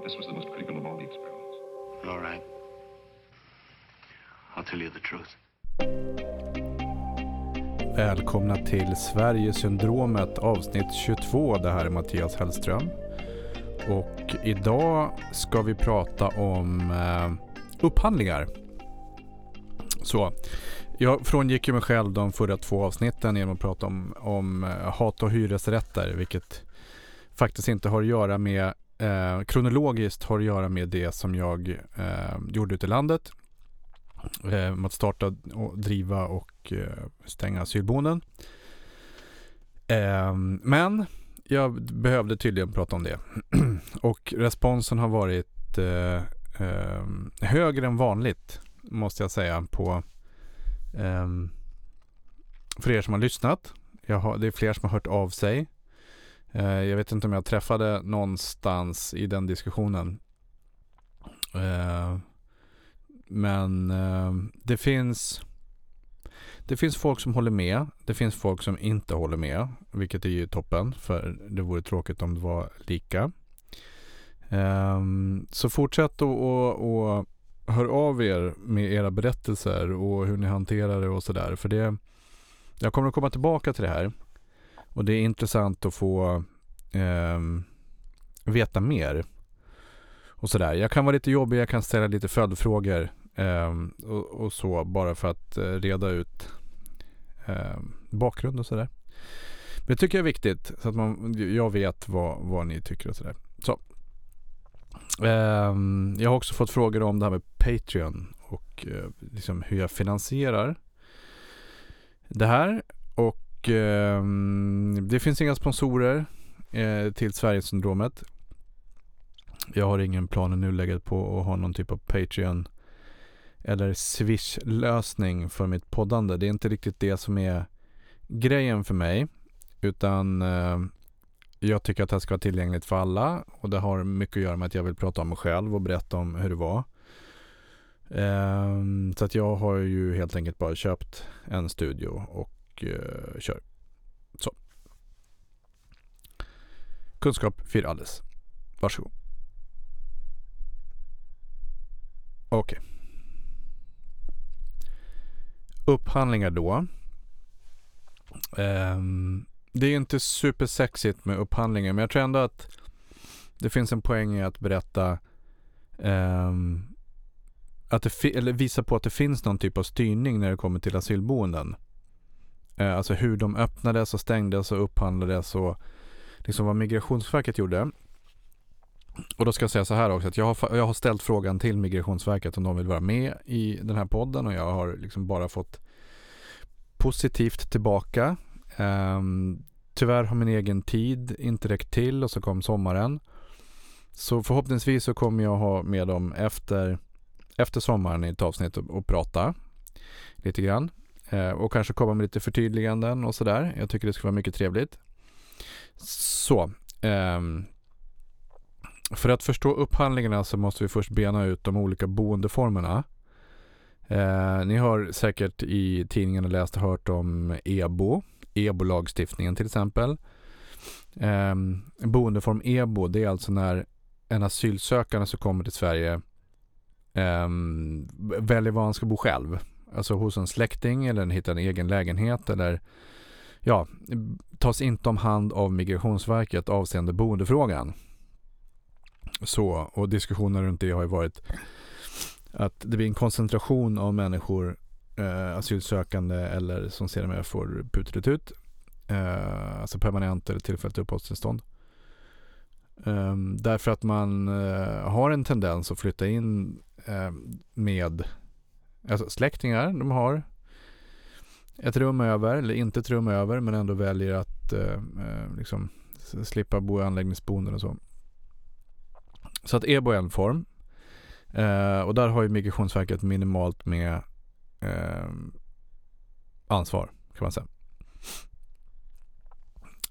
[0.00, 1.56] But this was the most critical of all the experiments.
[2.08, 2.42] All right.
[4.56, 5.36] I'll tell you the truth.
[7.96, 11.58] Välkomna till Sverigesyndromet avsnitt 22.
[11.58, 12.90] Det här är Mattias Hellström.
[13.88, 17.32] Och idag ska vi prata om eh,
[17.86, 18.48] upphandlingar.
[20.02, 20.32] Så,
[20.98, 24.70] jag frångick ju mig själv de förra två avsnitten genom att prata om, om eh,
[24.70, 26.62] hat och hyresrätter, vilket
[27.34, 31.68] faktiskt inte har att göra med, eh, kronologiskt har att göra med det som jag
[31.94, 33.32] eh, gjorde ute i landet.
[34.44, 38.20] Eh, med att starta, och driva och eh, stänga asylboenden.
[39.86, 41.06] Eh, men
[41.44, 43.18] jag behövde tydligen prata om det.
[44.02, 46.16] och responsen har varit eh,
[46.66, 47.04] eh,
[47.40, 50.02] högre än vanligt, måste jag säga, på
[50.94, 51.28] eh,
[52.78, 53.74] för er som har lyssnat.
[54.08, 55.66] Har, det är fler som har hört av sig.
[56.52, 60.20] Eh, jag vet inte om jag träffade någonstans i den diskussionen.
[61.54, 62.18] Eh,
[63.28, 64.32] men eh,
[64.64, 65.40] det finns
[66.58, 67.86] det finns folk som håller med.
[68.04, 69.68] Det finns folk som inte håller med.
[69.90, 70.92] Vilket är ju toppen.
[70.92, 73.32] För det vore tråkigt om det var lika.
[75.50, 77.26] Så fortsätt att
[77.66, 81.56] hör av er med era berättelser och hur ni hanterar det och sådär.
[81.56, 81.96] För det,
[82.78, 84.12] jag kommer att komma tillbaka till det här.
[84.92, 86.44] Och det är intressant att få
[86.92, 87.40] eh,
[88.44, 89.24] veta mer.
[90.28, 90.74] Och sådär.
[90.74, 93.74] Jag kan vara lite jobbig, jag kan ställa lite följdfrågor eh,
[94.06, 96.48] och, och, så bara för att eh, reda ut
[97.46, 97.78] eh,
[98.10, 98.88] bakgrund och sådär.
[99.78, 103.08] Men det tycker jag är viktigt så att man, jag vet vad, vad ni tycker
[103.08, 103.36] och sådär.
[103.58, 103.78] Så
[105.24, 109.78] ehm, jag har också fått frågor om det här med Patreon och eh, liksom hur
[109.78, 110.76] jag finansierar
[112.28, 112.82] det här.
[113.14, 116.24] Och um, det finns inga sponsorer
[116.70, 118.22] eh, till Sverigesyndromet.
[119.74, 122.68] Jag har ingen plan i nuläget på att ha någon typ av Patreon
[123.64, 126.36] eller Swish-lösning för mitt poddande.
[126.36, 127.64] Det är inte riktigt det som är
[128.28, 129.26] grejen för mig.
[129.80, 130.78] Utan eh,
[131.58, 134.42] jag tycker att det här ska vara tillgängligt för alla och det har mycket att
[134.42, 136.84] göra med att jag vill prata om mig själv och berätta om hur det var.
[138.10, 138.84] Eh,
[139.16, 143.60] så att jag har ju helt enkelt bara köpt en studio och eh, kör.
[144.38, 144.54] Så.
[147.18, 148.22] Kunskap för alles.
[148.80, 149.12] Varsågod.
[152.48, 152.78] Okej.
[152.78, 152.90] Okay.
[155.84, 156.86] Upphandlingar då.
[158.56, 162.68] Um, det är inte supersexigt med upphandlingar men jag tror ändå att
[163.58, 165.18] det finns en poäng i att berätta
[165.98, 166.90] um,
[167.88, 170.80] att det eller visa på att det finns någon typ av styrning när det kommer
[170.80, 171.76] till asylboenden.
[172.80, 175.76] Eh, alltså hur de öppnades och stängdes och upphandlades och
[176.38, 177.90] liksom vad Migrationsverket gjorde.
[179.36, 181.58] Och då ska jag säga så här också att jag har, jag har ställt frågan
[181.58, 185.26] till Migrationsverket om de vill vara med i den här podden och jag har liksom
[185.26, 185.80] bara fått
[186.96, 188.36] positivt tillbaka.
[188.78, 189.64] Um,
[189.94, 193.20] tyvärr har min egen tid inte räckt till och så kom sommaren.
[194.12, 196.98] Så förhoppningsvis så kommer jag ha med dem efter,
[197.56, 199.54] efter sommaren i ett avsnitt och, och prata
[200.36, 200.90] lite grann.
[201.30, 203.74] Eh, och kanske komma med lite förtydliganden och sådär.
[203.78, 204.98] Jag tycker det skulle vara mycket trevligt.
[205.96, 206.70] Så.
[207.00, 207.64] Ehm,
[209.10, 213.04] för att förstå upphandlingarna så måste vi först bena ut de olika boendeformerna.
[214.08, 218.22] Eh, ni har säkert i tidningarna läst och hört om EBO,
[218.54, 220.16] EBO-lagstiftningen till exempel.
[221.14, 221.54] Eh,
[221.98, 223.86] boendeform EBO, det är alltså när
[224.28, 226.20] en asylsökande som kommer till Sverige
[227.12, 227.48] eh,
[228.38, 229.58] väljer var han ska bo själv.
[229.94, 232.80] Alltså hos en släkting eller hittar en egen lägenhet eller
[233.60, 233.86] ja,
[234.58, 237.92] tas inte om hand av Migrationsverket avseende boendefrågan.
[239.42, 241.42] Så, och diskussioner runt det har ju varit
[242.52, 244.76] att det blir en koncentration av människor
[245.16, 248.52] eh, asylsökande eller som sedermera får putelut
[249.06, 251.62] eh, alltså permanent eller tillfälligt uppehållstillstånd.
[253.06, 257.32] Eh, därför att man eh, har en tendens att flytta in eh,
[257.74, 258.24] med
[259.08, 259.86] alltså släktingar.
[259.86, 260.42] De har
[261.78, 265.88] ett rum över, eller inte ett rum över, men ändå väljer att eh, eh liksom
[266.42, 267.96] slippa bo i anläggningsboenden och så.
[269.64, 270.64] Så att EBO är en form.
[271.52, 274.22] Eh, och där har ju Migrationsverket minimalt med
[274.80, 275.28] eh,
[276.66, 277.66] ansvar kan man säga.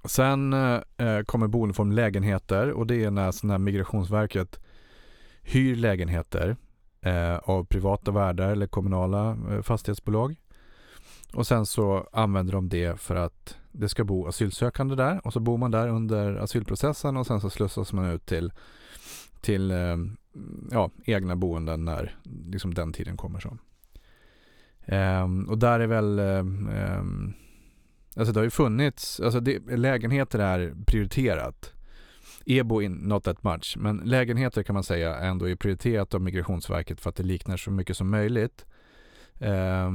[0.06, 4.60] Sen eh, kommer boendeform lägenheter och det är när, när Migrationsverket
[5.42, 6.58] hyr lägenheter
[7.02, 10.36] eh, av privata värdar eller kommunala eh, fastighetsbolag.
[11.34, 15.40] Och sen så använder de det för att det ska bo asylsökande där och så
[15.40, 18.52] bor man där under asylprocessen och sen så slussas man ut till
[19.42, 19.98] till eh,
[20.72, 22.16] ja, egna boenden när
[22.46, 23.40] liksom den tiden kommer.
[23.40, 23.58] så.
[24.86, 27.34] Ehm, och där är väl, eh, ehm,
[28.16, 31.74] alltså det har ju funnits, alltså det, lägenheter är prioriterat.
[32.50, 37.02] EBO in, not that much, men lägenheter kan man säga ändå är prioriterat av Migrationsverket
[37.02, 38.66] för att det liknar så mycket som möjligt
[39.40, 39.92] eh,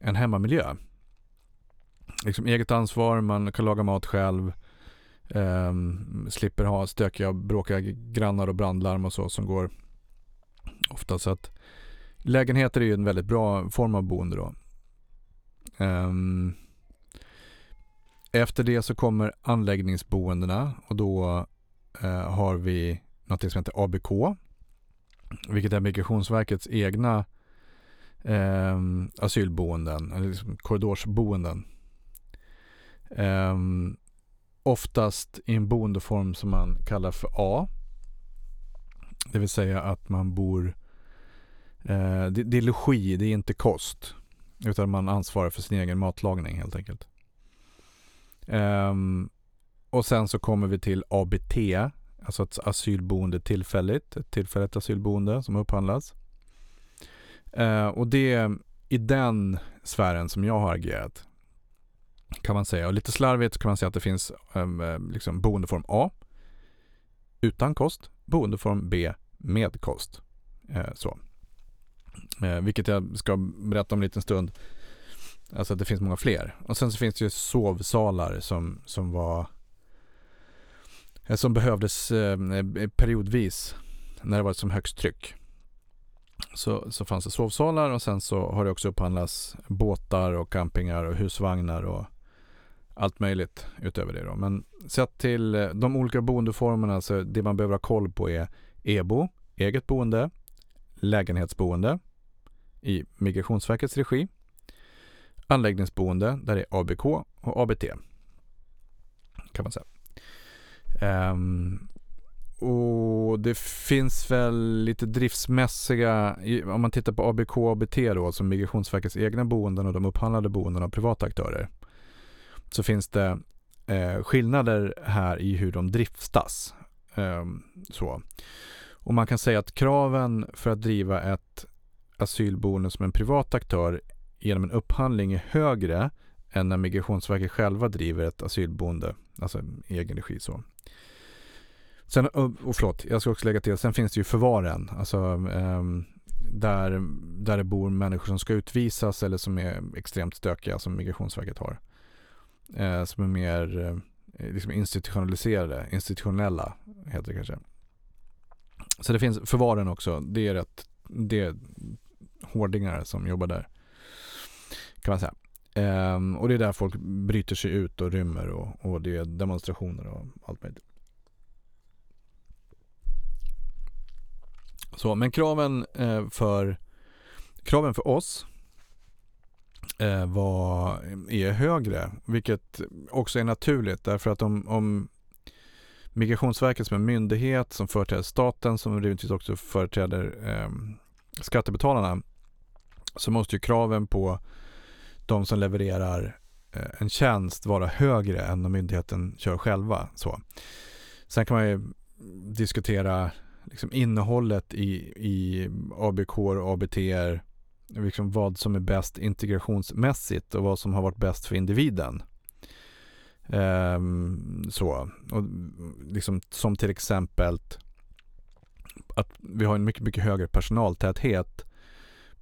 [0.00, 0.74] en hemmamiljö.
[2.24, 4.52] Liksom eget ansvar, man kan laga mat själv,
[5.28, 5.72] eh,
[6.28, 9.70] slipper ha stökiga, bråkiga grannar och brandlarm och så som går
[10.90, 11.18] ofta.
[11.18, 11.50] Så att
[12.18, 14.54] lägenheter är ju en väldigt bra form av boende då.
[15.84, 16.12] Eh,
[18.32, 21.46] efter det så kommer anläggningsboendena och då
[22.00, 24.36] Eh, har vi något som heter ABK.
[25.48, 27.24] Vilket är Migrationsverkets egna
[28.22, 28.80] eh,
[29.18, 31.64] asylboenden, eller liksom korridorsboenden.
[33.10, 33.56] Eh,
[34.62, 37.68] oftast i en boendeform som man kallar för A.
[39.32, 40.74] Det vill säga att man bor
[41.84, 44.14] Eh, det, det, är logi, det är inte kost.
[44.64, 47.06] Utan man ansvarar för sin egen matlagning helt enkelt.
[48.46, 48.94] Eh,
[49.92, 51.56] och sen så kommer vi till ABT,
[52.22, 56.14] alltså ett asylboende tillfälligt, ett tillfälligt asylboende som upphandlas.
[57.52, 58.58] Eh, och det är
[58.88, 61.24] i den sfären som jag har agerat.
[62.42, 62.86] Kan man säga.
[62.86, 66.10] Och lite slarvigt kan man säga att det finns ehm, ehm, liksom boendeform A
[67.40, 70.22] utan kost, boendeform B med kost.
[70.68, 71.18] Eh, så.
[72.42, 74.52] Eh, vilket jag ska berätta om en liten stund.
[75.56, 76.56] Alltså att det finns många fler.
[76.66, 79.46] Och sen så finns det ju sovsalar som, som var
[81.26, 82.38] Eh, som behövdes eh,
[82.96, 83.74] periodvis
[84.22, 85.34] när det var som högst tryck.
[86.54, 91.04] Så, så fanns det sovsalar och sen så har det också upphandlats båtar och campingar
[91.04, 92.04] och husvagnar och
[92.94, 94.34] allt möjligt utöver det då.
[94.34, 98.48] Men sett till eh, de olika boendeformerna så det man behöver ha koll på är
[98.82, 100.30] EBO, eget boende,
[100.94, 101.98] lägenhetsboende
[102.80, 104.28] i Migrationsverkets regi,
[105.46, 107.04] anläggningsboende där det är ABK
[107.40, 107.84] och ABT
[109.52, 109.84] kan man säga.
[111.02, 111.88] Um,
[112.58, 118.48] och det finns väl lite driftsmässiga, om man tittar på ABK och ABT då, som
[118.48, 121.68] Migrationsverkets egna boenden och de upphandlade boenden av privata aktörer,
[122.70, 123.38] så finns det
[123.86, 126.74] eh, skillnader här i hur de driftas.
[127.14, 127.44] Eh,
[127.90, 128.22] så.
[128.92, 131.66] Och man kan säga att kraven för att driva ett
[132.16, 134.00] asylboende som en privat aktör
[134.38, 136.10] genom en upphandling är högre
[136.52, 140.40] än när Migrationsverket själva driver ett asylboende, alltså i egen regi.
[140.40, 140.62] Så.
[142.12, 146.04] Sen, och förlåt, jag ska också lägga till, sen finns det ju förvaren, alltså um,
[146.52, 147.02] där,
[147.44, 151.80] där det bor människor som ska utvisas eller som är extremt stökiga som Migrationsverket har.
[152.80, 153.98] Uh, som är mer uh,
[154.52, 156.74] liksom institutionaliserade, institutionella
[157.06, 157.58] heter det kanske.
[159.00, 160.20] Så det finns förvaren också.
[160.20, 161.54] Det är rätt, det är
[162.42, 163.68] hårdingar som jobbar där.
[165.00, 165.34] Kan man säga.
[166.14, 169.24] Um, och det är där folk bryter sig ut och rymmer och, och det är
[169.24, 170.84] demonstrationer och allt möjligt.
[174.96, 176.76] Så, men kraven eh, för
[177.62, 178.46] kraven för oss
[179.98, 180.98] eh, var,
[181.30, 182.80] är högre, vilket
[183.10, 185.08] också är naturligt därför att om, om
[186.14, 190.70] Migrationsverket som en myndighet som företräder staten som rimligtvis också företräder eh,
[191.40, 192.22] skattebetalarna
[193.16, 194.38] så måste ju kraven på
[195.26, 196.38] de som levererar
[196.72, 200.08] eh, en tjänst vara högre än om myndigheten kör själva.
[200.14, 200.40] Så.
[201.28, 201.80] Sen kan man ju
[202.54, 203.30] diskutera
[203.64, 206.96] liksom innehållet i, i ABK och ABT,
[207.88, 212.22] liksom vad som är bäst integrationsmässigt och vad som har varit bäst för individen.
[213.46, 215.10] Ehm, så.
[215.30, 215.44] Och
[216.06, 217.58] liksom, som till exempel
[219.16, 221.64] att vi har en mycket, mycket högre personaltäthet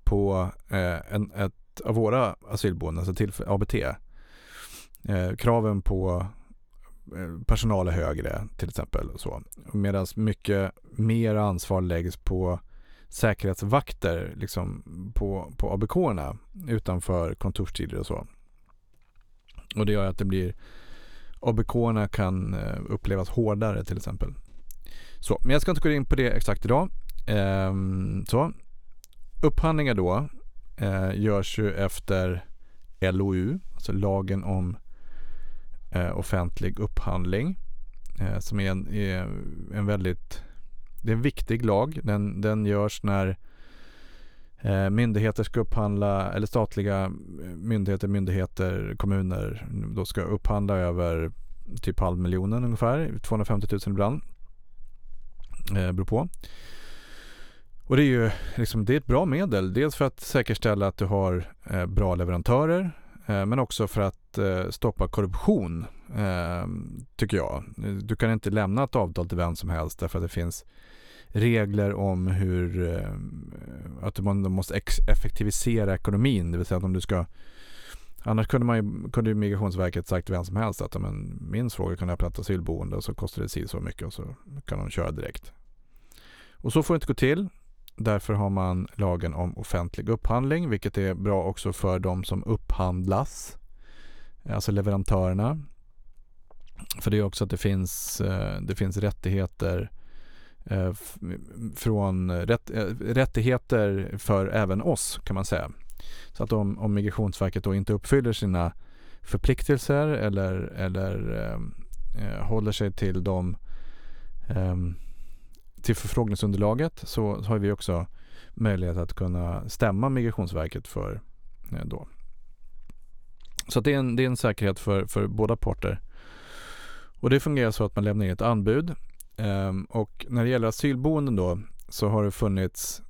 [0.05, 3.75] på eh, en, ett av våra asylboenden, alltså till ABT.
[5.05, 6.27] Eh, kraven på
[7.17, 9.11] Eh, personal är högre till exempel.
[9.73, 12.61] Medan mycket mer ansvar läggs på
[13.09, 14.83] säkerhetsvakter liksom
[15.15, 16.37] på, på ABK-erna
[16.69, 18.27] utanför kontorstider och så.
[19.77, 20.55] Och det gör att det blir
[21.41, 24.35] ABK-erna kan eh, upplevas hårdare till exempel.
[25.19, 26.91] Så, men jag ska inte gå in på det exakt idag.
[27.27, 28.53] Ehm, så.
[29.43, 30.29] Upphandlingar då
[30.77, 32.45] eh, görs ju efter
[33.01, 34.77] LOU, alltså lagen om
[35.91, 37.59] Eh, offentlig upphandling.
[38.21, 39.27] Eh, som är en, är
[39.75, 40.43] en väldigt,
[41.03, 42.01] det är en viktig lag.
[42.03, 43.37] Den, den görs när
[44.61, 47.13] eh, myndigheter ska upphandla, eller statliga
[47.57, 51.33] myndigheter, myndigheter, kommuner då ska upphandla över
[51.83, 54.23] typ halv miljonen ungefär, 250 000 ibland.
[55.77, 56.29] Eh, beror på.
[57.85, 59.73] Och det är ju liksom, det är ett bra medel.
[59.73, 62.91] Dels för att säkerställa att du har eh, bra leverantörer
[63.31, 66.67] Eh, men också för att eh, stoppa korruption eh,
[67.17, 67.65] tycker jag.
[68.03, 70.65] Du kan inte lämna ett avtal till vem som helst därför att det finns
[71.29, 72.99] regler om hur
[74.03, 76.53] att man måste effektivisera ekonomin.
[76.53, 77.27] Det vill säga att om du ska
[78.23, 81.71] Annars kunde, man ju, kunde ju Migrationsverket sagt till vem som helst att men, min
[81.71, 84.35] fråga kan öppna ett asylboende och så kostar det si så mycket och så
[84.65, 85.53] kan de köra direkt.
[86.53, 87.49] Och så får det inte gå till.
[88.03, 93.59] Därför har man lagen om offentlig upphandling, vilket är bra också för de som upphandlas,
[94.49, 95.59] alltså leverantörerna.
[97.01, 99.91] För det är också att det finns, eh, det finns rättigheter
[100.65, 100.93] eh,
[101.77, 105.71] från rätt, eh, rättigheter för även oss kan man säga.
[106.33, 108.73] Så att om, om Migrationsverket då inte uppfyller sina
[109.23, 111.43] förpliktelser eller, eller
[112.19, 113.57] eh, håller sig till de
[114.49, 114.77] eh,
[115.83, 118.07] till förfrågningsunderlaget så har vi också
[118.55, 121.21] möjlighet att kunna stämma Migrationsverket för
[121.73, 122.09] eh, då.
[123.69, 126.01] Så det är, en, det är en säkerhet för, för båda parter.
[127.21, 128.95] Och det fungerar så att man lämnar in ett anbud.
[129.37, 131.59] Ehm, och när det gäller asylboenden då
[131.89, 133.03] så har det funnits,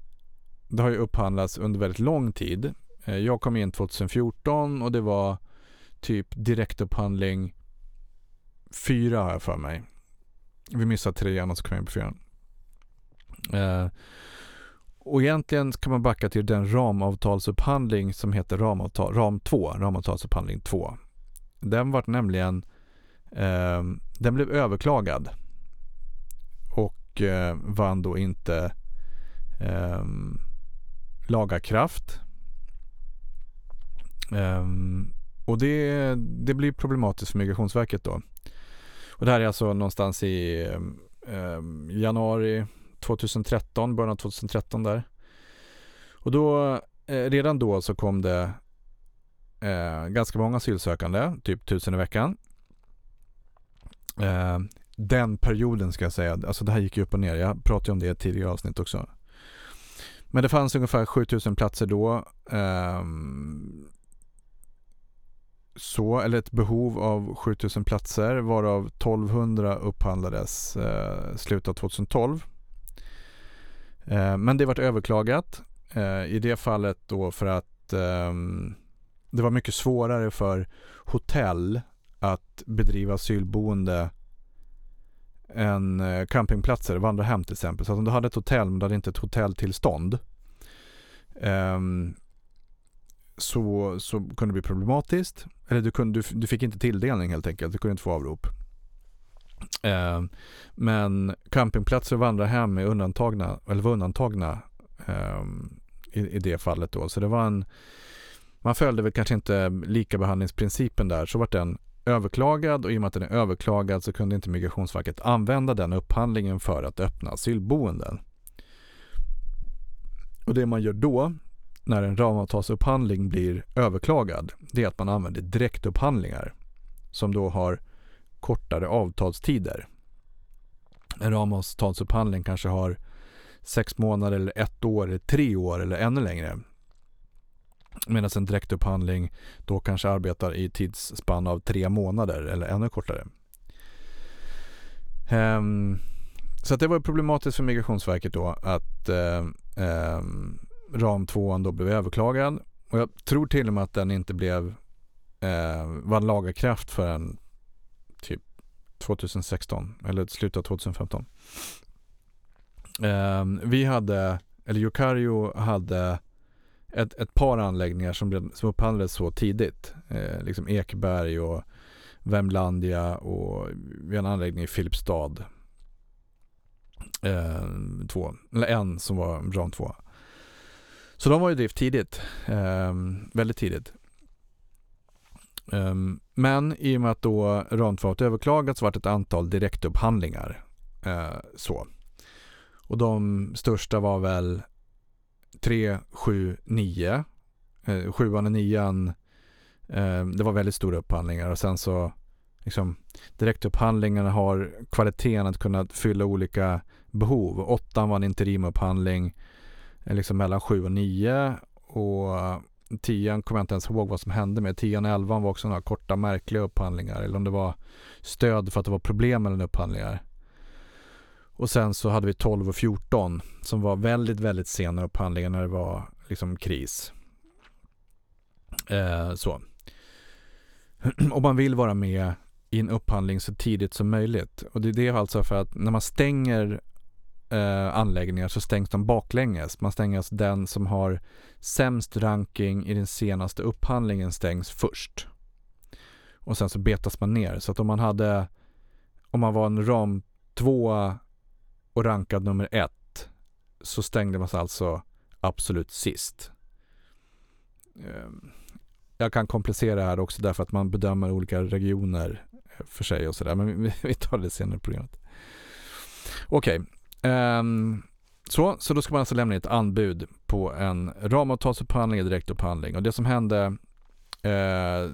[0.69, 2.75] det har ju upphandlats under väldigt lång tid.
[3.05, 5.37] Ehm, jag kom in 2014 och det var
[6.01, 7.55] typ direktupphandling
[8.87, 9.83] fyra har jag för mig.
[10.71, 12.19] Vi missade trean och så kom jag in på fyran.
[13.55, 13.89] Eh,
[14.99, 20.99] och egentligen kan man backa till den ramavtalsupphandling som heter ramavtal, ram 2, ramavtalsupphandling 2.
[21.61, 22.65] Den var nämligen,
[23.33, 23.83] eh,
[24.19, 25.29] den blev överklagad
[26.77, 28.73] och eh, vann då inte
[29.61, 30.05] eh,
[31.29, 32.21] laga kraft.
[34.33, 34.67] Eh,
[35.45, 38.21] och det, det blir problematiskt för Migrationsverket då.
[39.11, 40.67] Och det här är alltså någonstans i
[41.27, 42.67] eh, januari
[43.01, 45.03] 2013, början av 2013 där.
[46.13, 46.75] Och då,
[47.07, 48.53] eh, redan då så kom det
[49.61, 52.37] eh, ganska många asylsökande, typ tusen i veckan.
[54.21, 54.59] Eh,
[54.97, 57.35] den perioden ska jag säga, alltså det här gick ju upp och ner.
[57.35, 59.09] Jag pratade om det i ett tidigare avsnitt också.
[60.27, 62.25] Men det fanns ungefär 7000 platser då.
[62.51, 63.03] Eh,
[65.77, 72.45] så, eller ett behov av 7000 platser varav 1200 upphandlades eh, slutet av 2012.
[74.11, 75.63] Eh, men det vart överklagat
[75.95, 78.75] eh, i det fallet då för att ehm,
[79.31, 80.69] det var mycket svårare för
[81.05, 81.81] hotell
[82.19, 84.11] att bedriva asylboende
[85.55, 87.87] än eh, campingplatser, vandrarhem till exempel.
[87.87, 90.19] Så att om du hade ett hotell men du hade inte ett hotelltillstånd
[91.41, 92.15] ehm,
[93.37, 95.47] så, så kunde det bli problematiskt.
[95.69, 98.47] Eller du, kunde, du, du fick inte tilldelning helt enkelt, du kunde inte få avrop.
[99.83, 100.23] Eh,
[100.75, 104.59] men campingplatser och vandrarhem är undantagna, eller var undantagna
[105.07, 105.43] eh,
[106.13, 107.09] i, i det fallet då.
[107.09, 107.65] Så det var en,
[108.61, 113.09] man följde väl kanske inte likabehandlingsprincipen där, så vart den överklagad och i och med
[113.09, 118.21] att den är överklagad så kunde inte Migrationsverket använda den upphandlingen för att öppna asylboenden.
[120.47, 121.33] Och det man gör då
[121.85, 126.55] när en ramavtalsupphandling blir överklagad, det är att man använder direktupphandlingar
[127.11, 127.81] som då har
[128.41, 129.89] kortare avtalstider.
[131.21, 132.99] En ramavtalsupphandling kanske har
[133.63, 136.59] sex månader eller ett år eller tre år eller ännu längre.
[138.07, 143.27] Medan en direktupphandling då kanske arbetar i tidsspann av tre månader eller ännu kortare.
[145.33, 145.99] Um,
[146.63, 149.51] så att det var problematiskt för Migrationsverket då att uh,
[149.85, 150.59] um,
[150.95, 152.63] ram 2 då blev överklagad.
[152.91, 154.67] Och jag tror till och med att den inte blev
[155.45, 157.39] uh, vann kraft förrän
[159.01, 161.27] 2016 eller slutet av 2015.
[163.03, 166.19] Eh, vi hade, eller Yukario hade
[166.93, 169.95] ett, ett par anläggningar som, som upphandlades så tidigt.
[170.09, 171.63] Eh, liksom Ekberg och
[172.23, 173.69] Vemlandia och
[174.01, 175.45] vi har en anläggning i Filipstad.
[177.23, 177.69] Eh,
[178.09, 179.97] två, eller en som var ram 2.
[181.17, 182.95] Så de var i drift tidigt, eh,
[183.33, 183.93] väldigt tidigt.
[185.73, 190.65] Um, men i och med att då ramtvånget överklagats vart ett antal direktupphandlingar.
[191.07, 191.87] Uh, så.
[192.89, 194.63] Och de största var väl
[195.61, 197.25] 3, 7, 9.
[197.89, 199.09] Uh, sjuan och nian,
[199.91, 202.13] uh, det var väldigt stora upphandlingar och sen så
[202.65, 202.97] liksom
[203.39, 207.61] direktupphandlingarna har kvaliteten att kunna fylla olika behov.
[207.61, 209.35] Åttan var en interimupphandling
[210.05, 212.29] eh, liksom mellan 7 och 9 och
[212.99, 214.77] tian kommer jag inte ens ihåg vad som hände med.
[214.77, 217.75] Tian och elvan var också några korta märkliga upphandlingar eller om det var
[218.21, 220.23] stöd för att det var problem mellan upphandlingar.
[221.61, 225.63] Och sen så hade vi 12 och 14 som var väldigt, väldigt sena upphandlingar när
[225.63, 227.13] det var liksom kris.
[228.87, 229.61] Eh, så.
[231.31, 232.33] Om man vill vara med
[232.71, 234.63] i en upphandling så tidigt som möjligt.
[234.73, 236.81] Och det är det alltså för att när man stänger
[237.51, 239.81] eh, anläggningar så stängs de baklänges.
[239.81, 241.21] Man stänger alltså den som har
[241.61, 245.27] sämst ranking i den senaste upphandlingen stängs först.
[246.35, 247.59] Och sen så betas man ner.
[247.59, 248.49] Så att om man hade,
[249.31, 250.23] om man var en ram
[250.55, 250.93] två
[251.93, 253.29] och rankad nummer ett
[253.81, 255.03] så stängde man sig alltså
[255.41, 256.51] absolut sist.
[257.97, 258.51] Ehm,
[259.17, 262.47] jag kan komplicera här också därför att man bedömer olika regioner
[262.85, 263.55] för sig och sådär.
[263.55, 265.17] Men vi tar det senare i programmet.
[266.49, 266.81] Okej.
[266.81, 267.00] Okay.
[267.23, 268.03] Um,
[268.49, 272.97] så, så då ska man alltså lämna ett anbud på en ramavtalsupphandling eller direktupphandling.
[272.97, 273.77] Och det som hände
[274.43, 275.11] eh,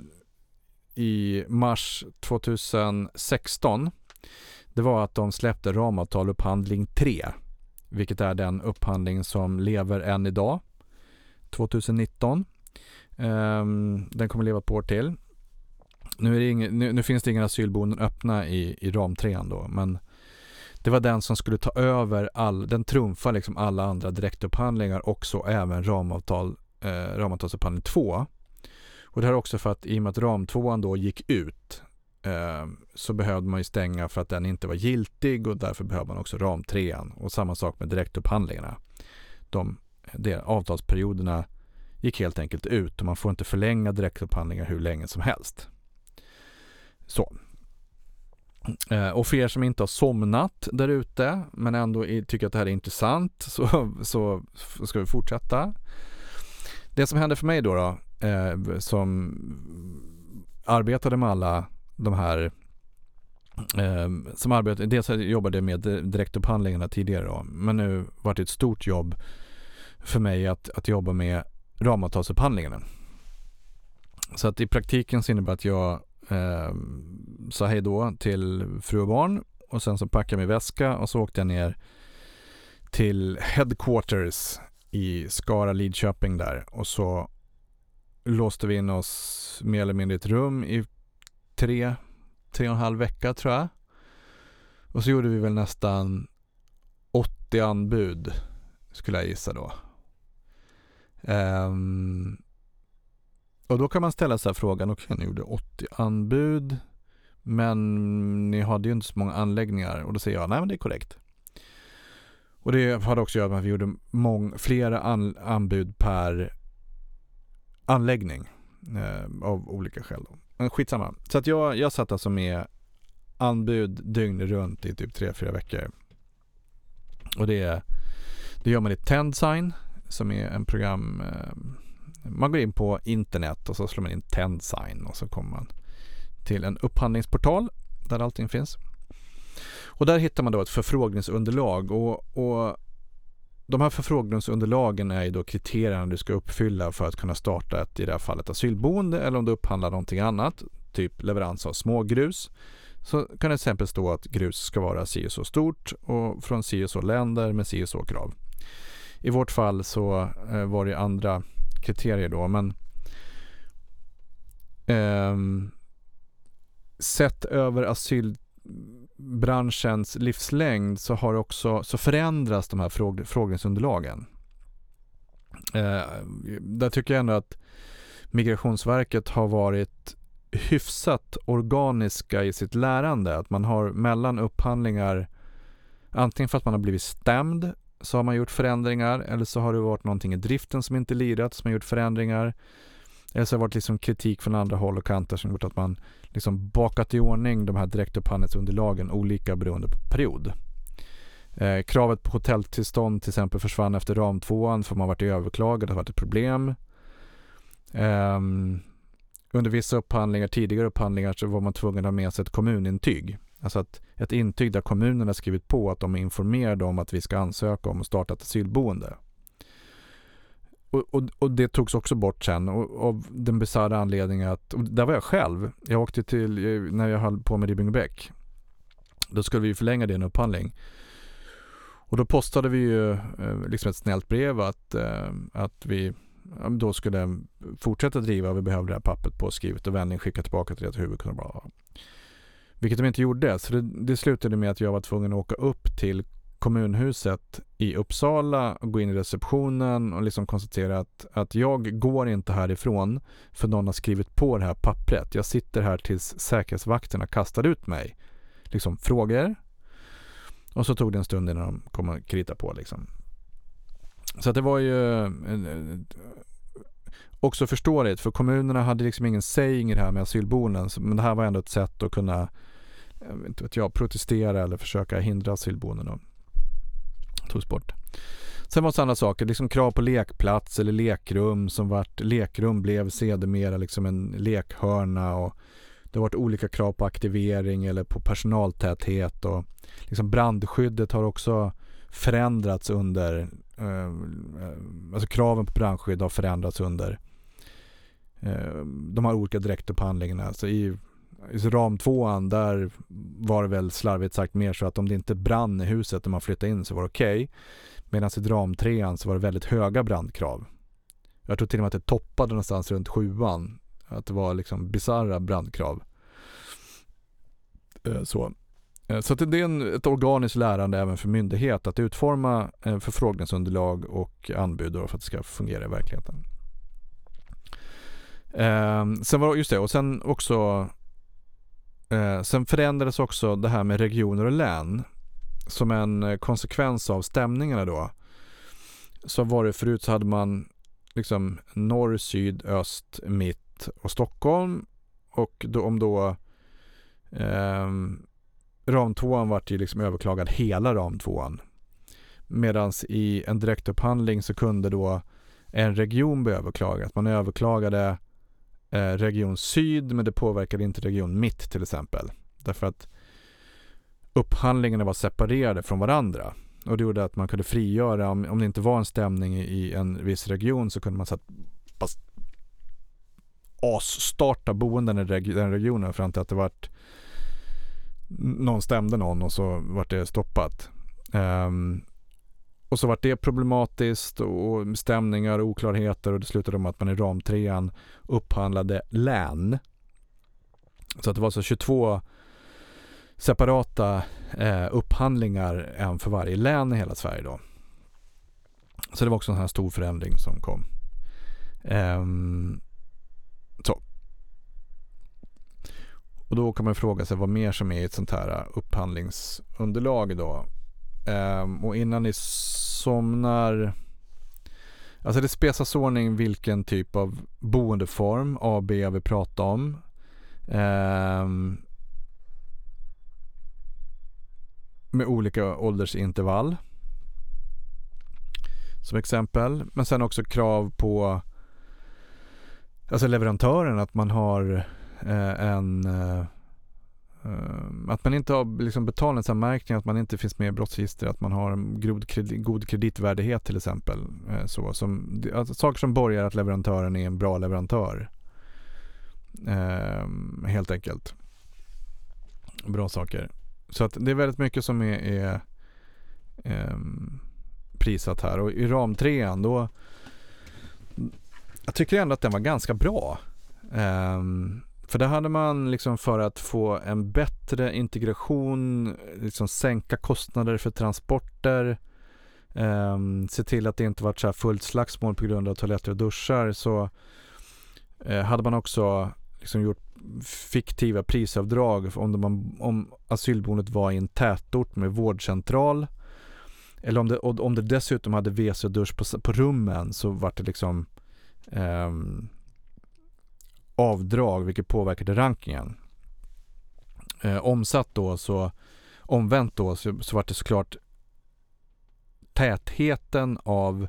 [0.95, 3.91] i mars 2016
[4.77, 7.27] det var att de släppte ramavtal upphandling 3.
[7.89, 10.61] Vilket är den upphandling som lever än idag.
[11.51, 12.45] 2019.
[13.17, 15.15] Um, ehm, den kommer leva ett år till.
[16.19, 19.39] Nu, är det ing, nu, nu, finns det inga asylboenden öppna i, i ram 3
[19.51, 19.99] då, men
[20.87, 25.27] det var den som skulle ta över all, den trumfar liksom alla andra direktupphandlingar och
[25.27, 28.27] så även ramavtal, eh, ramavtalsupphandling 2.
[29.03, 31.31] Och det här är också för att i och med att ram 2 då gick
[31.31, 31.83] ut
[32.23, 36.09] eh, så behövde man ju stänga för att den inte var giltig och därför behövde
[36.09, 38.77] man också ram 3 och samma sak med direktupphandlingarna.
[39.51, 39.79] De,
[40.13, 41.45] de avtalsperioderna
[42.01, 45.69] gick helt enkelt ut och man får inte förlänga direktupphandlingar hur länge som helst.
[47.07, 47.37] Så.
[48.91, 52.59] Eh, och för er som inte har somnat där ute men ändå tycker att det
[52.59, 54.43] här är intressant så, så
[54.87, 55.75] ska vi fortsätta.
[56.95, 59.35] Det som hände för mig då, då eh, som
[60.65, 62.53] arbetade med alla de här
[63.79, 68.87] eh, som arbetade, dels jobbade med direktupphandlingarna tidigare då, men nu var det ett stort
[68.87, 69.15] jobb
[70.01, 71.45] för mig att, att jobba med
[71.79, 72.81] ramavtalsupphandlingarna.
[74.35, 76.75] Så att i praktiken så innebär att jag eh,
[77.51, 81.11] sa hej då till fru och barn och sen så packade jag min väska och
[81.11, 81.77] så åkte jag ner
[82.91, 84.59] till headquarters
[84.91, 87.31] i Skara, Lidköping där och så
[88.25, 90.85] låste vi in oss mer eller mindre i ett rum i
[91.55, 91.95] tre,
[92.51, 93.69] tre och en halv vecka tror jag.
[94.93, 96.29] Och så gjorde vi väl nästan
[97.11, 98.33] 80 anbud
[98.93, 99.73] skulle jag gissa då.
[101.33, 102.43] Um,
[103.67, 106.77] och då kan man ställa sig frågan, okej okay, ni gjorde 80 anbud
[107.43, 110.75] men ni hade ju inte så många anläggningar och då säger jag, nej men det
[110.75, 111.17] är korrekt.
[112.59, 116.53] Och det hade också att göra med att vi gjorde mång, flera an, anbud per
[117.85, 118.49] anläggning
[118.97, 120.25] eh, av olika skäl.
[120.29, 120.39] Då.
[120.57, 121.15] Men skitsamma.
[121.29, 122.67] Så att jag, jag satt alltså med
[123.37, 125.91] anbud dygn runt i typ 3-4 veckor.
[127.39, 127.83] Och det,
[128.65, 129.73] det gör man i Tendsign
[130.09, 131.53] som är en program eh,
[132.31, 135.67] man går in på internet och så slår man in Tendsign och så kommer man
[136.45, 137.69] till en upphandlingsportal
[138.09, 138.79] där allting finns.
[139.85, 142.77] Och där hittar man då ett förfrågningsunderlag och, och
[143.67, 148.01] de här förfrågningsunderlagen är ju då kriterierna du ska uppfylla för att kunna starta ett,
[148.01, 150.63] i det här fallet, asylboende eller om du upphandlar någonting annat,
[150.93, 152.51] typ leverans av smågrus.
[153.03, 156.45] Så kan det till exempel stå att grus ska vara si och så stort och
[156.45, 158.35] från si och så länder med si och så krav.
[159.21, 161.43] I vårt fall så eh, var det andra
[161.87, 162.75] kriterier då men
[164.87, 165.37] eh,
[166.99, 168.37] sett över asyl
[169.17, 174.27] branschens livslängd så har också så förändras de här fråg, frågningsunderlagen.
[175.75, 176.03] Eh,
[176.61, 177.59] där tycker jag ändå att
[178.31, 180.17] Migrationsverket har varit
[180.51, 183.37] hyfsat organiska i sitt lärande.
[183.37, 185.29] Att man har mellan upphandlingar
[186.11, 189.73] antingen för att man har blivit stämd så har man gjort förändringar eller så har
[189.73, 192.55] det varit någonting i driften som inte lirat som har gjort förändringar.
[193.35, 195.77] Eller så har det varit liksom kritik från andra håll och kanter som gjort att
[195.77, 195.97] man
[196.29, 200.53] liksom bakat i ordning de här direktupphandlingsunderlagen olika beroende på period.
[201.55, 205.97] Eh, kravet på hotelltillstånd till exempel försvann efter ramtvåan för man varit överklagad, det har
[205.97, 206.75] varit ett problem.
[207.93, 208.41] Eh,
[209.53, 213.39] under vissa upphandlingar, tidigare upphandlingar, så var man tvungen att ha med sig ett kommunintyg.
[213.61, 217.13] Alltså att ett intyg där kommunen har skrivit på att de är informerade om att
[217.13, 219.17] vi ska ansöka om att starta ett asylboende.
[220.91, 225.07] Och, och, och, det togs också bort sen och, av den bisarra anledningen att, där
[225.07, 225.71] var jag själv.
[225.81, 226.51] Jag åkte till,
[226.93, 228.31] när jag höll på med Ribbingebäck.
[229.29, 230.75] Då skulle vi förlänga det en upphandling.
[232.09, 236.13] Och då postade vi ju eh, liksom ett snällt brev att, eh, att vi
[236.71, 237.39] då skulle
[237.79, 241.41] fortsätta driva, vi behövde det här pappret påskrivet och vändning skicka tillbaka till det huvudkund.
[242.79, 243.59] Vilket de inte gjorde.
[243.59, 246.25] Så det, det slutade med att jag var tvungen att åka upp till
[246.59, 252.29] kommunhuset i Uppsala och gå in i receptionen och liksom konstatera att, att jag går
[252.29, 253.21] inte härifrån
[253.53, 255.35] för någon har skrivit på det här pappret.
[255.35, 258.17] Jag sitter här tills säkerhetsvakterna kastar ut mig.
[258.65, 259.55] Liksom frågor.
[260.75, 263.07] Och så tog det en stund innan de kom och krita på liksom.
[264.41, 265.25] Så att det var ju
[267.41, 270.89] också förståeligt för kommunerna hade liksom ingen saying i det här med asylboenden.
[270.99, 272.49] Men det här var ändå ett sätt att kunna
[273.21, 276.21] jag inte vet jag, protestera eller försöka hindra asylboenden och
[277.49, 277.93] togs bort.
[278.69, 283.11] Sen var det andra saker, liksom krav på lekplats eller lekrum som vart, lekrum blev
[283.11, 285.57] sedermera liksom en lekhörna och
[286.05, 289.65] det har varit olika krav på aktivering eller på personaltäthet och
[290.01, 291.73] liksom brandskyddet har också
[292.11, 297.19] förändrats under, Ehm, alltså kraven på brandskydd har förändrats under
[298.41, 298.85] eh,
[299.15, 300.45] de här olika direktupphandlingarna.
[300.45, 300.97] Alltså i
[301.51, 302.91] i ram tvåan, där
[303.39, 306.31] var det väl slarvigt sagt mer så att om det inte brann i huset när
[306.31, 307.45] man flyttade in så var det okej.
[307.45, 307.49] Okay.
[308.11, 310.65] Medan i ram trean så var det väldigt höga brandkrav.
[311.43, 313.79] Jag tror till och med att det toppade någonstans runt sjuan.
[314.07, 316.03] Att det var liksom bisarra brandkrav.
[318.05, 318.53] Eh, så.
[319.09, 324.05] Eh, så det är en, ett organiskt lärande även för myndighet att utforma eh, förfrågningsunderlag
[324.05, 326.45] och anbud för att det ska fungera i verkligheten.
[328.55, 330.89] Ehm, sen var just det och sen också
[332.09, 335.05] Eh, sen förändrades också det här med regioner och län
[335.67, 338.11] som en eh, konsekvens av stämningarna då.
[339.25, 340.69] Så var det förut så hade man
[341.15, 344.87] liksom norr, syd, öst, mitt och Stockholm.
[345.31, 346.37] Och då, om då
[347.31, 347.91] eh,
[348.87, 351.61] Ramtvåan vart ju liksom överklagad hela ramtvåan.
[352.47, 355.23] Medan i en direktupphandling så kunde då
[355.67, 357.11] en region bli överklagad.
[357.15, 358.19] Man överklagade
[358.91, 362.31] Eh, region syd men det påverkade inte region mitt till exempel.
[362.59, 363.09] Därför att
[364.33, 366.55] upphandlingarna var separerade från varandra.
[366.87, 369.93] Och det gjorde att man kunde frigöra, om, om det inte var en stämning i
[369.93, 371.39] en viss region så kunde man så
[373.83, 376.91] asstarta boenden i den regionen fram till att det vart
[378.39, 380.89] någon stämde någon och så vart det stoppat.
[381.33, 382.05] Um,
[382.89, 387.09] och så vart det problematiskt och stämningar och oklarheter och det slutade med att man
[387.09, 387.91] i ramtrean
[388.29, 389.79] upphandlade län.
[391.21, 392.21] Så att det var så 22
[393.37, 394.23] separata
[394.59, 397.61] eh, upphandlingar, en för varje län i hela Sverige då.
[399.13, 400.85] Så det var också en sån här stor förändring som kom.
[401.85, 402.81] Um,
[403.85, 404.03] så.
[406.49, 408.79] Och då kan man fråga sig vad mer som är i ett sånt här äh,
[408.79, 410.67] upphandlingsunderlag då.
[411.27, 413.95] Ehm, och innan ni somnar
[415.23, 419.97] Alltså det spesas ordning vilken typ av boendeform A och B jag vill prata om.
[420.69, 421.79] Ehm,
[425.11, 426.77] med olika åldersintervall.
[429.03, 429.85] Som exempel.
[429.93, 431.41] Men sen också krav på
[433.11, 434.87] alltså leverantören att man har
[435.21, 436.41] Eh, en eh,
[437.45, 441.41] eh, att man inte har liksom betalningsanmärkning, att man inte finns med i brottsregister, att
[441.41, 444.19] man har en god, kredit, god kreditvärdighet till exempel.
[444.51, 448.31] Eh, så, som, alltså, saker som borgar att leverantören är en bra leverantör.
[449.67, 450.27] Eh,
[450.67, 451.35] helt enkelt.
[452.87, 453.51] Bra saker.
[453.89, 455.61] Så att det är väldigt mycket som är, är
[456.65, 456.97] eh,
[457.99, 458.61] prisat här.
[458.61, 459.89] Och i ramtrean då
[461.87, 463.39] jag tycker ändå att den var ganska bra.
[463.91, 470.77] Um, för det hade man liksom för att få en bättre integration, liksom sänka kostnader
[470.77, 471.99] för transporter,
[472.75, 473.19] eh,
[473.51, 476.17] se till att det inte varit så här fullt slagsmål på grund av toaletter och
[476.17, 477.11] duschar så
[478.25, 480.03] eh, hade man också liksom gjort
[480.45, 486.07] fiktiva prisavdrag om, de, om asylboendet var i en tätort med vårdcentral.
[487.03, 490.53] Eller om det, om det dessutom hade WC och dusch på, på rummen så var
[490.57, 491.07] det liksom
[491.73, 492.11] eh,
[493.97, 495.97] avdrag vilket påverkade rankingen.
[497.43, 498.73] Eh, omsatt då så
[499.21, 500.97] omvänt då så, så var det såklart
[502.53, 504.09] tätheten av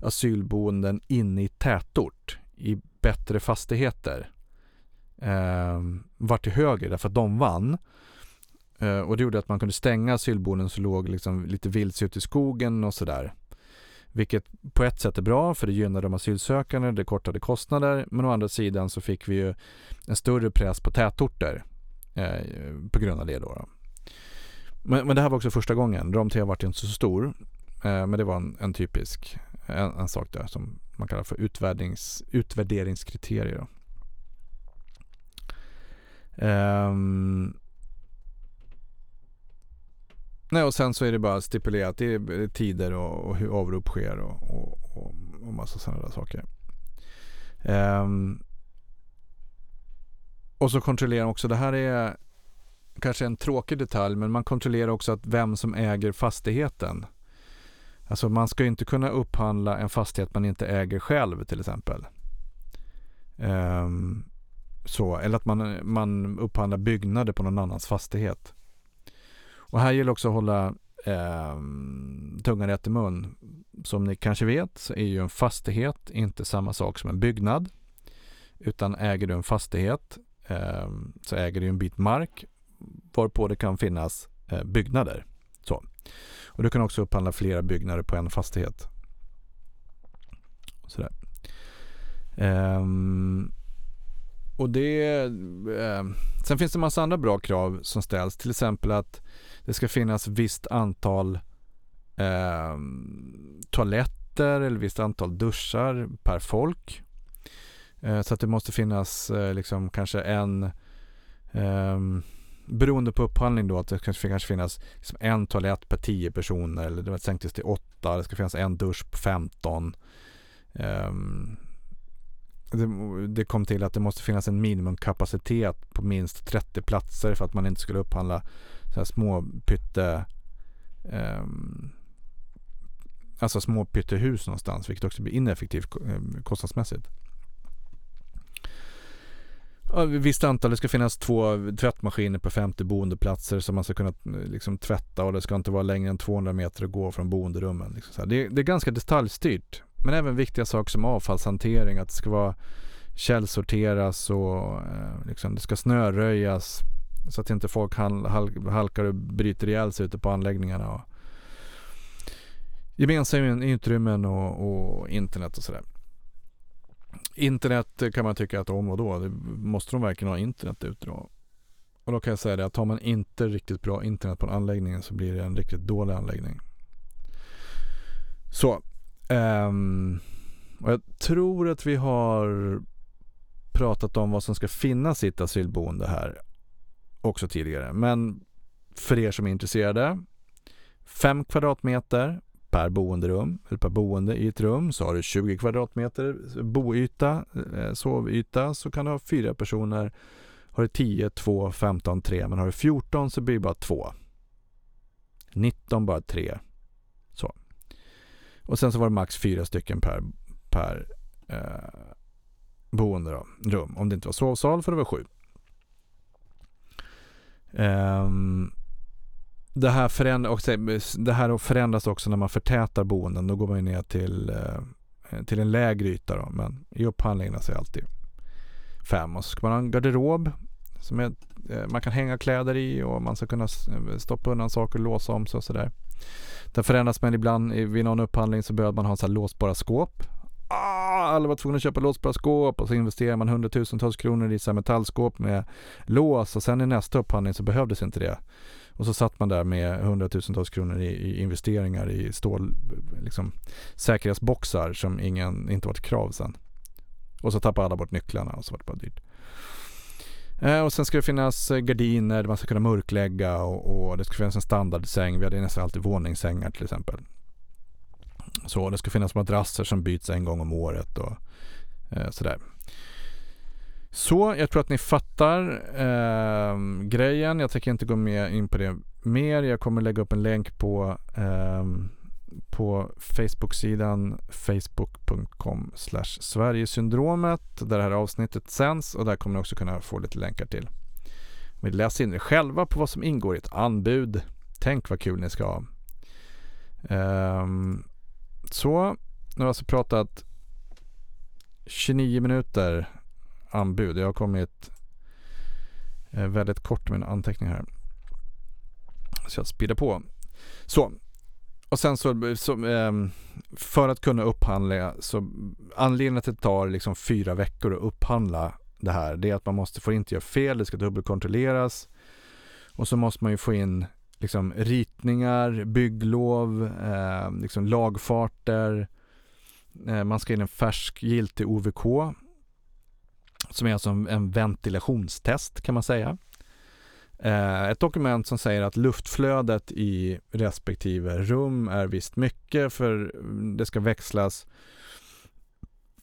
[0.00, 4.30] asylboenden inne i tätort i bättre fastigheter
[5.16, 5.80] eh,
[6.16, 7.78] var till höger därför att de vann.
[8.78, 12.18] Eh, och det gjorde att man kunde stänga asylboenden som låg liksom lite vilse ute
[12.18, 13.34] i skogen och sådär.
[14.16, 18.06] Vilket på ett sätt är bra för det gynnar de asylsökande, det kortade kostnader.
[18.10, 19.54] Men å andra sidan så fick vi ju
[20.06, 21.64] en större press på tätorter
[22.14, 22.40] eh,
[22.92, 23.68] på grund av det då.
[24.82, 26.12] Men, men, det här var också första gången.
[26.12, 27.34] Rom 3 varit inte så stor.
[27.84, 31.40] Eh, men det var en, en typisk en, en, sak där som man kallar för
[31.40, 33.66] utvärderings, utvärderingskriterier.
[36.36, 37.56] Um,
[40.50, 41.96] Nej, och sen så är det bara stipulerat.
[41.96, 46.10] Det är tider och, och hur avrop sker och, och, och, och massa sådana där
[46.10, 46.44] saker.
[47.64, 48.42] Um,
[50.58, 52.16] och så kontrollerar också, det här är
[53.00, 57.06] kanske en tråkig detalj, men man kontrollerar också att vem som äger fastigheten.
[58.08, 62.06] Alltså man ska inte kunna upphandla en fastighet man inte äger själv till exempel.
[63.36, 64.24] Um,
[64.84, 68.54] så, eller att man, man upphandlar byggnader på någon annans fastighet.
[69.68, 70.74] Och här gäller också att hålla
[71.04, 71.56] eh,
[72.44, 73.36] tungan rätt i mun.
[73.84, 77.68] Som ni kanske vet så är ju en fastighet inte samma sak som en byggnad.
[78.58, 80.90] Utan äger du en fastighet eh,
[81.22, 82.44] så äger du en bit mark
[83.14, 85.26] varpå det kan finnas eh, byggnader.
[85.60, 85.84] Så.
[86.46, 88.88] Och du kan också upphandla flera byggnader på en fastighet.
[90.86, 91.12] Sådär.
[92.36, 93.52] Um,
[94.56, 95.18] och det,
[95.78, 96.04] eh,
[96.46, 98.36] sen finns det en massa andra bra krav som ställs.
[98.36, 99.20] Till exempel att
[99.64, 101.38] det ska finnas visst antal
[102.16, 102.76] eh,
[103.70, 107.02] toaletter eller visst antal duschar per folk.
[108.00, 110.62] Eh, så att det måste finnas eh, liksom kanske en
[111.52, 112.00] eh,
[112.66, 116.86] beroende på upphandling då att det kanske, kanske finnas liksom en toalett per tio personer
[116.86, 118.16] eller det sänktes till åtta.
[118.16, 119.96] Det ska finnas en dusch på 15.
[120.72, 121.65] Um, eh,
[122.70, 127.44] det, det, kom till att det måste finnas en minimumkapacitet på minst 30 platser för
[127.44, 128.42] att man inte skulle upphandla
[128.94, 130.24] så här små pytte
[131.04, 131.44] eh,
[133.38, 137.08] alltså små pyttehus någonstans vilket också blir ineffektivt ehm, kostnadsmässigt.
[140.06, 141.44] Visst antal, det ska finnas två
[141.78, 145.70] tvättmaskiner på 50 boendeplatser som man ska kunna eh, liksom, tvätta och det ska inte
[145.70, 147.92] vara längre än 200 meter att gå från boenderummen.
[147.94, 149.82] Liksom det, det, är ganska detaljstyrt.
[150.06, 152.54] Men även viktiga saker som avfallshantering, att det ska vara
[153.14, 156.80] källsorteras och eh, liksom, det ska snöröjas
[157.28, 160.88] så att inte folk halkar och bryter ihjäl sig ute på anläggningarna.
[160.88, 161.00] Och
[162.96, 165.82] gemensamma utrymmen och, och internet och sådär.
[167.34, 171.06] Internet kan man tycka att om och då, det måste de verkligen ha internet ute
[171.06, 171.30] då?
[172.04, 174.52] Och då kan jag säga det att har man inte riktigt bra internet på en
[174.52, 176.60] anläggning så blir det en riktigt dålig anläggning.
[178.52, 178.82] Så.
[179.28, 180.20] Um,
[180.80, 182.80] och jag tror att vi har
[183.72, 186.38] pratat om vad som ska finnas i ett asylboende här
[187.20, 187.92] också tidigare.
[187.92, 188.40] Men
[188.96, 190.18] för er som är intresserade.
[191.04, 196.62] 5 kvadratmeter per boenderum, eller per boende i ett rum så har du 20 kvadratmeter
[196.62, 197.44] boyta,
[197.76, 200.12] eh, sovyta så kan du ha fyra personer.
[200.70, 204.12] Har du 10, 2, 15, 3 men har du 14 så blir det bara 2.
[205.54, 206.58] 19 bara 3.
[208.66, 210.22] Och sen så var det max fyra stycken per,
[210.70, 211.06] per
[211.48, 212.16] eh,
[212.90, 213.96] boende då, rum.
[213.96, 215.24] Om det inte var sovsal för det var sju.
[217.72, 218.72] Um,
[219.74, 220.76] det här, också,
[221.18, 223.46] det här förändras också när man förtätar boenden.
[223.46, 226.36] Då går man ner till, eh, till en lägre yta.
[226.36, 226.48] Då.
[226.50, 228.04] Men i upphandlingarna så är det alltid
[229.10, 229.36] fem.
[229.36, 230.50] Och så ska man ha en garderob
[231.00, 231.32] som är,
[231.70, 235.04] eh, man kan hänga kläder i och man ska kunna eh, stoppa undan saker och
[235.04, 235.90] låsa om sig och sådär.
[236.66, 240.22] Där förändras men ibland vid någon upphandling så behöver man ha så här låsbara skåp.
[240.68, 244.58] Ah, alla var tvungna att köpa låsbara skåp och så investerar man hundratusentals kronor i
[244.58, 245.64] så metallskåp med
[246.06, 248.38] lås och sen i nästa upphandling så behövdes inte det.
[248.96, 252.74] Och så satt man där med hundratusentals kronor i, i investeringar i stål,
[253.22, 253.52] liksom,
[253.94, 256.56] säkerhetsboxar som ingen, inte var ett krav sen.
[257.42, 259.20] Och så tappade alla bort nycklarna och så var det bara dyrt.
[260.62, 264.16] Eh, och sen ska det finnas eh, gardiner gardiner, man ska kunna mörklägga och, och
[264.16, 265.38] det ska finnas en standardsäng.
[265.38, 267.16] Vi hade nästan alltid våningssängar till exempel.
[268.66, 271.32] Så det ska finnas madrasser som byts en gång om året och
[272.10, 272.58] eh, sådär.
[274.10, 277.60] Så jag tror att ni fattar eh, grejen.
[277.60, 279.62] Jag tänker inte gå med in på det mer.
[279.62, 281.84] Jag kommer lägga upp en länk på, eh,
[282.70, 285.92] på Facebook-sidan facebook.com
[286.40, 290.66] Sverigesyndromet där det här avsnittet sänds och där kommer ni också kunna få lite länkar
[290.66, 290.88] till.
[291.80, 294.42] Vi läser in er själva på vad som ingår i ett anbud.
[294.78, 295.84] Tänk vad kul ni ska ha.
[297.02, 297.66] Eh,
[298.70, 300.44] så, nu har jag alltså pratat
[301.86, 303.08] 29 minuter
[303.70, 304.18] anbud.
[304.18, 304.90] Jag har kommit
[306.30, 307.84] eh, väldigt kort med en anteckning här.
[309.48, 310.22] Så jag speedar på.
[310.86, 311.12] Så,
[311.88, 313.30] och sen så, så um,
[313.76, 315.48] för att kunna upphandla, så
[315.96, 319.66] anledningen till att det tar liksom fyra veckor att upphandla det här, det är att
[319.66, 322.08] man måste få inte göra fel, det ska dubbelkontrolleras.
[322.92, 324.06] Och så måste man ju få in
[324.38, 329.08] liksom ritningar, bygglov, eh, liksom lagfarter.
[330.06, 332.34] Eh, man ska in en färsk giltig OVK
[333.70, 336.38] som är alltså en, ventilationstest kan man säga.
[337.38, 343.76] Eh, ett dokument som säger att luftflödet i respektive rum är visst mycket för mm,
[343.76, 344.66] det ska växlas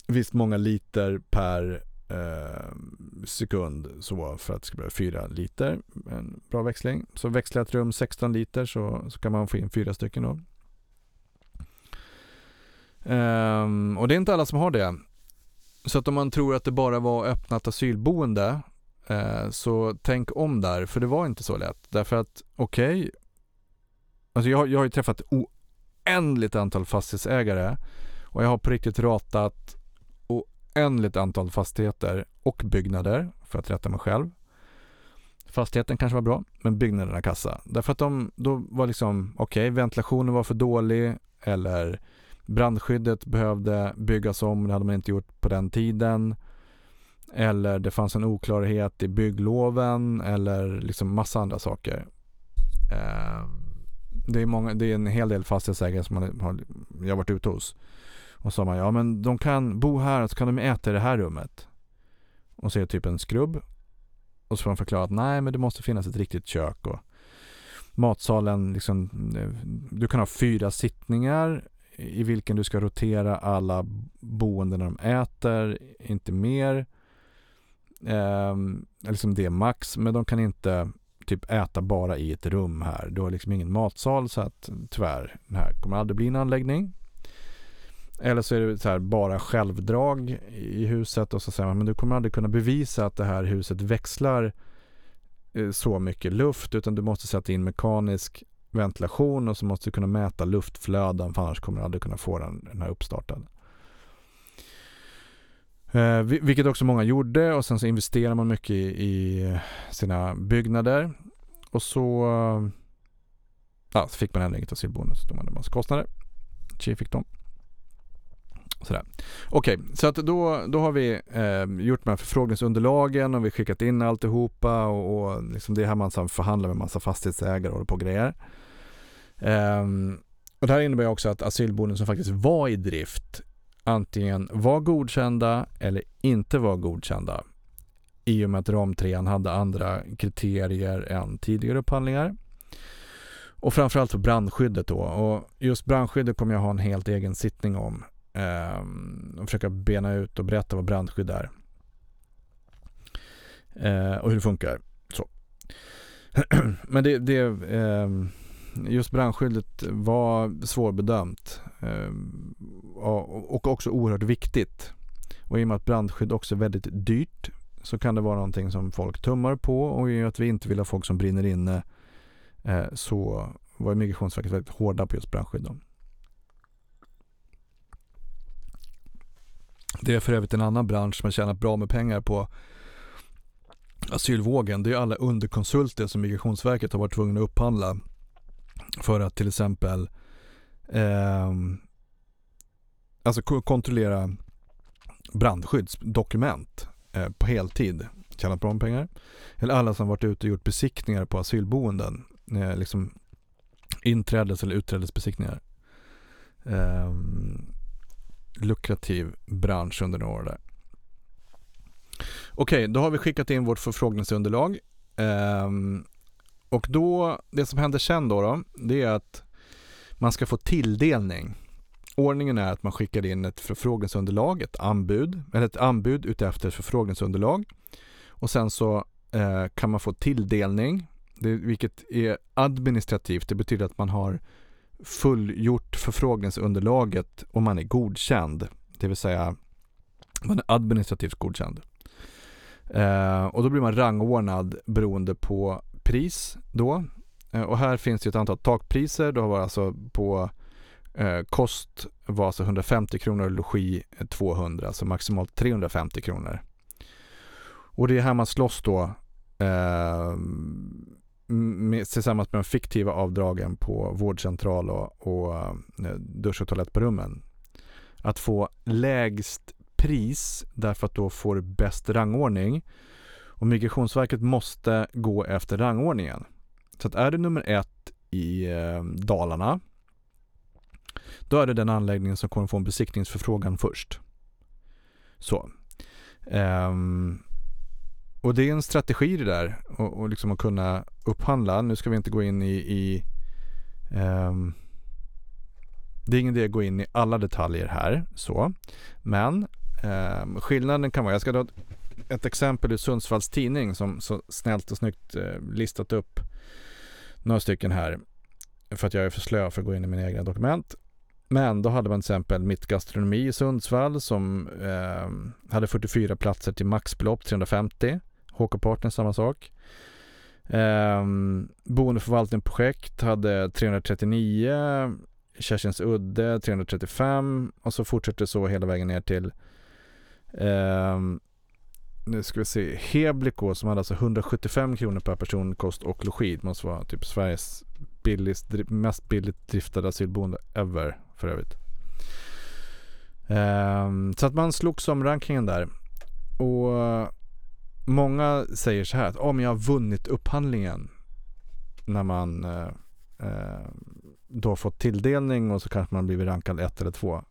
[0.07, 2.73] visst många liter per eh,
[3.25, 5.79] sekund så för att det ska bli 4 liter.
[6.11, 7.05] En bra växling.
[7.13, 10.39] Så växlar ett rum 16 liter så, så kan man få in fyra stycken då.
[13.05, 14.95] Um, och det är inte alla som har det.
[15.85, 18.61] Så att om man tror att det bara var öppnat asylboende
[19.07, 21.87] eh, så tänk om där, för det var inte så lätt.
[21.89, 23.11] Därför att okej, okay,
[24.33, 27.77] alltså jag, jag har ju träffat oändligt antal fastighetsägare
[28.23, 29.75] och jag har på riktigt ratat
[30.27, 34.31] oändligt antal fastigheter och byggnader för att rätta mig själv.
[35.45, 37.61] Fastigheten kanske var bra, men byggnaderna kassa.
[37.65, 41.99] Därför att de då var liksom, okej, okay, ventilationen var för dålig eller
[42.45, 46.35] brandskyddet behövde byggas om, det hade man inte gjort på den tiden.
[47.35, 52.05] Eller det fanns en oklarhet i byggloven eller liksom massa andra saker.
[52.91, 53.47] Eh,
[54.27, 56.59] det, är många, det är en hel del fastighetsägare som man har,
[57.01, 57.75] jag har varit ute hos.
[58.31, 60.89] Och så sa man, ja men de kan bo här och så kan de äta
[60.89, 61.67] i det här rummet.
[62.55, 63.61] Och så är det typ en skrubb.
[64.47, 66.99] Och så får de förklara att nej men det måste finnas ett riktigt kök och
[67.91, 69.49] matsalen liksom, eh,
[69.91, 71.67] du kan ha fyra sittningar
[71.97, 73.85] i vilken du ska rotera alla
[74.19, 76.85] boende när de äter, inte mer.
[78.07, 78.55] Eh,
[78.99, 80.89] liksom det är max, men de kan inte
[81.25, 83.09] typ äta bara i ett rum här.
[83.11, 86.93] Du har liksom ingen matsal så att tyvärr, det här kommer aldrig bli en anläggning.
[88.21, 91.85] Eller så är det så här bara självdrag i huset och så säger man men
[91.85, 94.53] du kommer aldrig kunna bevisa att det här huset växlar
[95.53, 99.91] eh, så mycket luft utan du måste sätta in mekanisk ventilation och så måste du
[99.91, 103.47] kunna mäta luftflöden för annars kommer du aldrig kunna få den, den här uppstartad.
[105.93, 109.59] Eh, vilket också många gjorde och sen så investerar man mycket i, i eh,
[109.91, 111.13] sina byggnader
[111.69, 112.69] och så, eh,
[113.93, 116.07] ja, så fick man ändå inget asylbonus, då hade man en massa kostnader.
[116.79, 117.23] Tji fick de.
[118.81, 119.03] Sådär.
[119.49, 123.51] Okej, okay, så att då, då har vi eh, gjort de här förfrågningsunderlagen och vi
[123.51, 127.73] skickat in alltihopa och, och liksom det är här man förhandlar med massa fastighetsägare och
[127.73, 128.33] håller på och grejer.
[129.37, 129.83] Eh,
[130.59, 133.41] och det här innebär också att asylbonusen faktiskt var i drift
[133.83, 137.43] antingen var godkända eller inte var godkända
[138.25, 142.35] i och med att ram 3 hade andra kriterier än tidigare upphandlingar.
[143.63, 144.97] Och framförallt för brandskyddet då.
[144.97, 148.79] Och just brandskyddet kommer jag ha en helt egen sittning om eh,
[149.41, 151.49] och försöka bena ut och berätta vad brandskydd är.
[153.75, 154.79] Eh, och hur det funkar.
[155.13, 155.27] Så.
[156.87, 157.39] Men det, det
[157.75, 158.09] eh,
[158.89, 162.55] just brandskyddet var svårbedömt Ehm,
[163.47, 164.93] och också oerhört viktigt.
[165.47, 167.49] Och i och med att brandskydd också är väldigt dyrt
[167.81, 170.47] så kan det vara någonting som folk tummar på och i och med att vi
[170.47, 171.83] inte vill ha folk som brinner inne
[172.63, 175.63] eh, så var Migrationsverket väldigt hårda på just brandskydd.
[175.63, 175.75] Då.
[180.01, 182.47] Det är för övrigt en annan bransch som har tjänat bra med pengar på
[184.11, 184.83] asylvågen.
[184.83, 187.97] Det är alla underkonsulter som Migrationsverket har varit tvungna att upphandla
[189.01, 190.09] för att till exempel
[190.87, 191.51] eh,
[193.23, 194.29] alltså kontrollera
[195.33, 198.07] brandskyddsdokument eh, på heltid.
[198.29, 199.07] Tjänat bra med pengar.
[199.57, 202.25] Eller alla som varit ute och gjort besiktningar på asylboenden.
[202.51, 203.13] Eh, liksom
[204.03, 205.61] inträdes eller utträdesbesiktningar.
[206.65, 207.13] Eh,
[208.55, 210.57] lukrativ bransch under några år där.
[212.51, 214.79] Okej, då har vi skickat in vårt förfrågningsunderlag.
[215.15, 215.69] Eh,
[216.69, 219.43] och då, det som händer sen då, då, det är att
[220.23, 221.55] man ska få tilldelning.
[222.15, 226.73] Ordningen är att man skickar in ett förfrågningsunderlag, ett anbud, eller ett anbud utefter ett
[226.73, 227.65] förfrågningsunderlag.
[228.27, 233.47] Och sen så eh, kan man få tilldelning, det, vilket är administrativt.
[233.47, 234.39] Det betyder att man har
[235.03, 238.67] fullgjort förfrågningsunderlaget och man är godkänd.
[238.97, 239.55] Det vill säga
[240.43, 241.81] man är administrativt godkänd.
[242.89, 247.03] Eh, och då blir man rangordnad beroende på pris då.
[247.53, 249.31] Eh, och här finns det ett antal takpriser.
[249.31, 250.49] Då var alltså på
[251.13, 256.59] eh, kost var alltså 150 kronor och logi 200, Alltså maximalt 350 kronor.
[257.95, 259.01] Och det är här man slåss då
[259.57, 260.35] eh,
[261.47, 265.55] med, tillsammans med de fiktiva avdragen på vårdcentral och, och
[266.05, 267.43] eh, dusch och toalett på rummen.
[268.23, 272.85] Att få lägst pris därför att då får du bäst rangordning.
[273.45, 276.45] Och Migrationsverket måste gå efter rangordningen.
[277.03, 279.79] Så att är det nummer ett i eh, Dalarna
[281.39, 284.19] då är det den anläggningen som kommer få en besiktningsförfrågan först.
[285.39, 285.69] Så.
[286.45, 287.43] Um,
[288.41, 291.81] och det är en strategi det där och, och liksom att kunna upphandla.
[291.81, 293.23] Nu ska vi inte gå in i, i
[294.15, 294.73] um,
[296.25, 298.73] det är ingen idé att gå in i alla detaljer här så.
[299.21, 299.67] Men
[300.03, 301.65] um, skillnaden kan vara, jag ska dra
[302.29, 306.39] ett exempel ur Sundsvalls tidning som så snällt och snyggt eh, listat upp
[307.43, 308.19] några stycken här.
[308.91, 310.95] För att jag är för slö för att gå in i mina egna dokument.
[311.47, 316.71] Men då hade man till exempel Mitt Gastronomi i Sundsvall som eh, hade 44 platser
[316.71, 318.19] till maxbelopp 350.
[318.51, 319.71] HK Partners samma sak.
[320.69, 321.25] Eh,
[321.83, 325.15] boendeförvaltningsprojekt hade 339.
[325.59, 329.51] Kersins Udde 335 och så fortsätter det så hela vägen ner till
[330.53, 331.19] eh,
[332.25, 336.55] nu ska vi se, Hebliko som hade alltså 175 kronor per person kost och logi.
[336.55, 337.83] Det måste vara typ Sveriges
[338.23, 341.73] billigst, mest billigt driftade asylboende ever för övrigt.
[343.47, 345.87] Um, så att man slogs om rankingen där.
[346.59, 347.29] Och
[348.05, 351.09] många säger så här att oh, jag har vunnit upphandlingen.
[352.05, 352.87] När man uh,
[353.43, 353.87] uh,
[354.47, 357.43] då fått tilldelning och så kanske man blivit rankad ett eller två.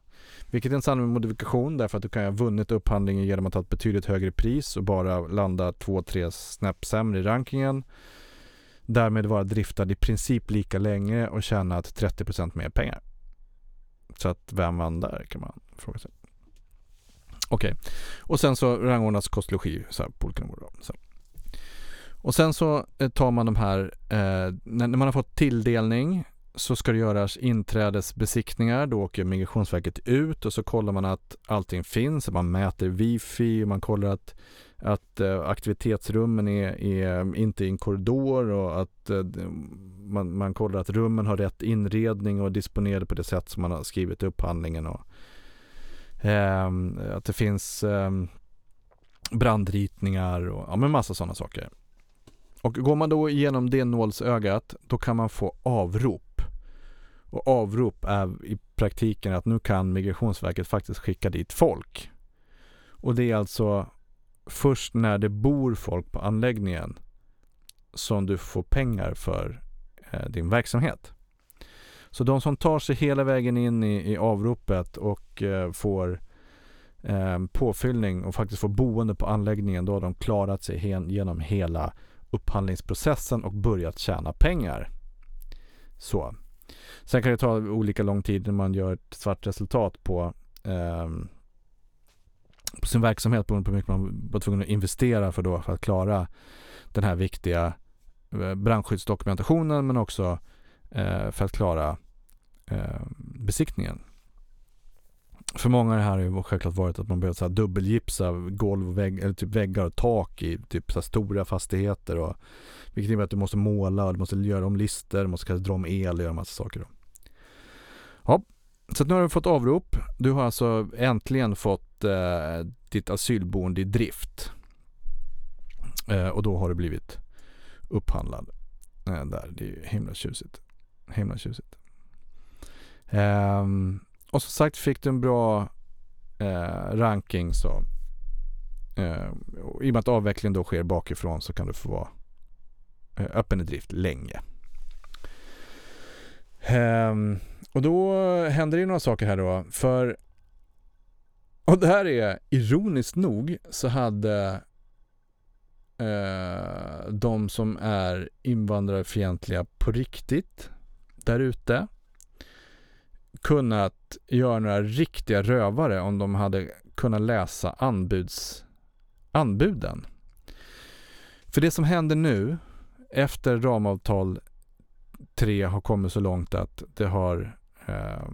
[0.46, 3.60] Vilket är en sann modifikation därför att du kan ha vunnit upphandlingen genom att ta
[3.60, 7.84] ett betydligt högre pris och bara landa två, tre snäpp sämre i rankingen.
[8.86, 13.00] Därmed vara driftad i princip lika länge och tjänat 30% mer pengar.
[14.16, 16.10] Så att vem vann där kan man fråga sig.
[17.48, 17.92] Okej, okay.
[18.20, 20.68] och sen så rangordnas kost logi så här, på olika nivåer.
[22.22, 26.76] Och sen så eh, tar man de här, eh, när man har fått tilldelning så
[26.76, 28.86] ska det göras inträdesbesiktningar.
[28.86, 32.30] Då åker Migrationsverket ut och så kollar man att allting finns.
[32.30, 34.34] Man mäter wifi och man kollar att,
[34.76, 39.24] att eh, aktivitetsrummen är, är inte i en korridor och att eh,
[39.98, 43.62] man, man kollar att rummen har rätt inredning och är disponerade på det sätt som
[43.62, 44.86] man har skrivit i upphandlingen.
[44.86, 45.00] Och,
[46.24, 46.70] eh,
[47.16, 48.10] att det finns eh,
[49.30, 51.68] brandritningar och ja, men massa sådana saker.
[52.62, 56.21] Och går man då igenom det nålsögat då kan man få avrop
[57.32, 62.10] och avrop är i praktiken att nu kan Migrationsverket faktiskt skicka dit folk.
[62.88, 63.86] Och det är alltså
[64.46, 66.98] först när det bor folk på anläggningen
[67.94, 69.62] som du får pengar för
[70.10, 71.12] eh, din verksamhet.
[72.10, 76.20] Så de som tar sig hela vägen in i, i avropet och eh, får
[77.02, 81.40] eh, påfyllning och faktiskt får boende på anläggningen, då har de klarat sig hen, genom
[81.40, 81.92] hela
[82.30, 84.90] upphandlingsprocessen och börjat tjäna pengar.
[85.98, 86.34] Så.
[87.04, 90.34] Sen kan det ta olika lång tid när man gör ett svart resultat på,
[90.64, 91.08] eh,
[92.80, 95.72] på sin verksamhet beroende på hur mycket man var tvungen att investera för, då, för
[95.72, 96.26] att klara
[96.92, 97.72] den här viktiga
[98.30, 100.38] eh, brandskyddsdokumentationen men också
[100.90, 101.96] eh, för att klara
[102.66, 104.00] eh, besiktningen.
[105.54, 108.88] För många det här har ju självklart varit att man behövt så här dubbelgipsa golv
[108.88, 112.18] och vägg, eller typ väggar och tak i typ så stora fastigheter.
[112.18, 112.36] Och,
[112.94, 115.74] vilket innebär att du måste måla, du måste göra om lister, du måste kanske dra
[115.74, 116.80] om el och göra massa saker.
[116.80, 116.86] Då.
[118.26, 118.42] Ja,
[118.96, 119.96] så nu har du fått avrop.
[120.18, 124.52] Du har alltså äntligen fått eh, ditt asylboende i drift.
[126.08, 127.18] Eh, och då har du blivit
[127.88, 128.50] upphandlad.
[129.06, 130.60] Eh, där, det är ju himla tjusigt.
[131.10, 131.76] Himla tjusigt.
[133.10, 134.00] Um,
[134.32, 135.68] och som sagt fick du en bra
[136.38, 137.84] eh, ranking så
[138.96, 139.26] eh,
[139.82, 142.08] i och med att avvecklingen då sker bakifrån så kan du få vara
[143.16, 144.40] eh, öppen i drift länge.
[146.60, 147.38] Ehm,
[147.72, 148.14] och då
[148.48, 149.64] händer det några saker här då.
[149.70, 150.16] För
[151.64, 154.62] och det här är ironiskt nog så hade
[155.98, 160.70] eh, de som är invandrarfientliga på riktigt
[161.16, 161.86] där ute
[163.42, 168.64] kunnat göra några riktiga rövare om de hade kunnat läsa anbuds,
[169.32, 170.06] anbuden.
[171.46, 172.58] För det som händer nu
[173.10, 174.40] efter ramavtal
[175.34, 178.28] 3 har kommit så långt att det har eh,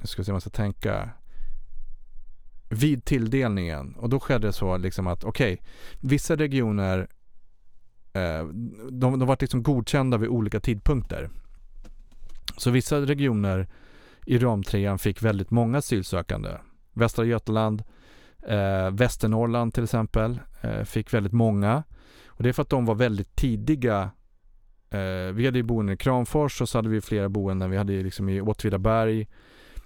[0.00, 1.10] nu ska vi se om jag ska tänka
[2.68, 5.66] vid tilldelningen och då skedde det så liksom att okej, okay,
[6.00, 7.08] vissa regioner
[8.12, 8.46] eh,
[8.90, 11.30] de, de var liksom godkända vid olika tidpunkter.
[12.56, 13.68] Så vissa regioner
[14.26, 16.50] i ramtrean fick väldigt många asylsökande.
[16.92, 17.82] Västra Götaland,
[18.48, 21.82] eh, Västernorrland till exempel eh, fick väldigt många.
[22.26, 24.10] Och det är för att de var väldigt tidiga.
[24.90, 27.70] Eh, vi hade ju boenden i Kramfors och så hade vi flera boenden.
[27.70, 29.26] Vi hade liksom i Åtvidaberg,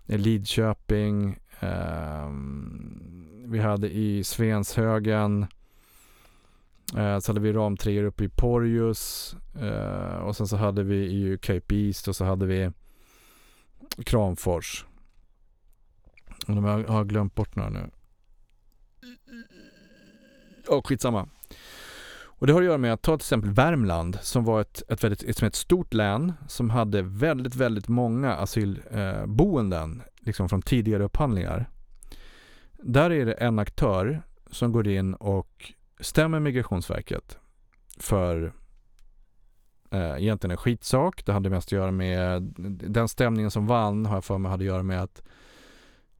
[0.07, 5.47] Lidköping, ehm, vi hade i Svenshögen,
[6.97, 11.39] Eh, så hade vi ramtreor uppe i Porjus eh, och sen så hade vi ju
[11.39, 12.70] Cape East och så hade vi
[14.05, 14.84] Kramfors.
[16.47, 17.91] Och de har, har glömt bort några nu.
[20.68, 21.28] Ja, skitsamma.
[22.41, 25.05] Och det har att göra med att ta till exempel Värmland som var ett, ett,
[25.05, 31.05] väldigt, ett, ett stort län som hade väldigt, väldigt många asylboenden eh, liksom från tidigare
[31.05, 31.70] upphandlingar.
[32.82, 37.38] Där är det en aktör som går in och stämmer Migrationsverket
[37.96, 38.53] för
[39.90, 41.26] eh, egentligen en skitsak.
[41.26, 42.42] Det hade mest att göra med
[42.90, 45.22] den stämningen som vann har jag för mig hade att göra med att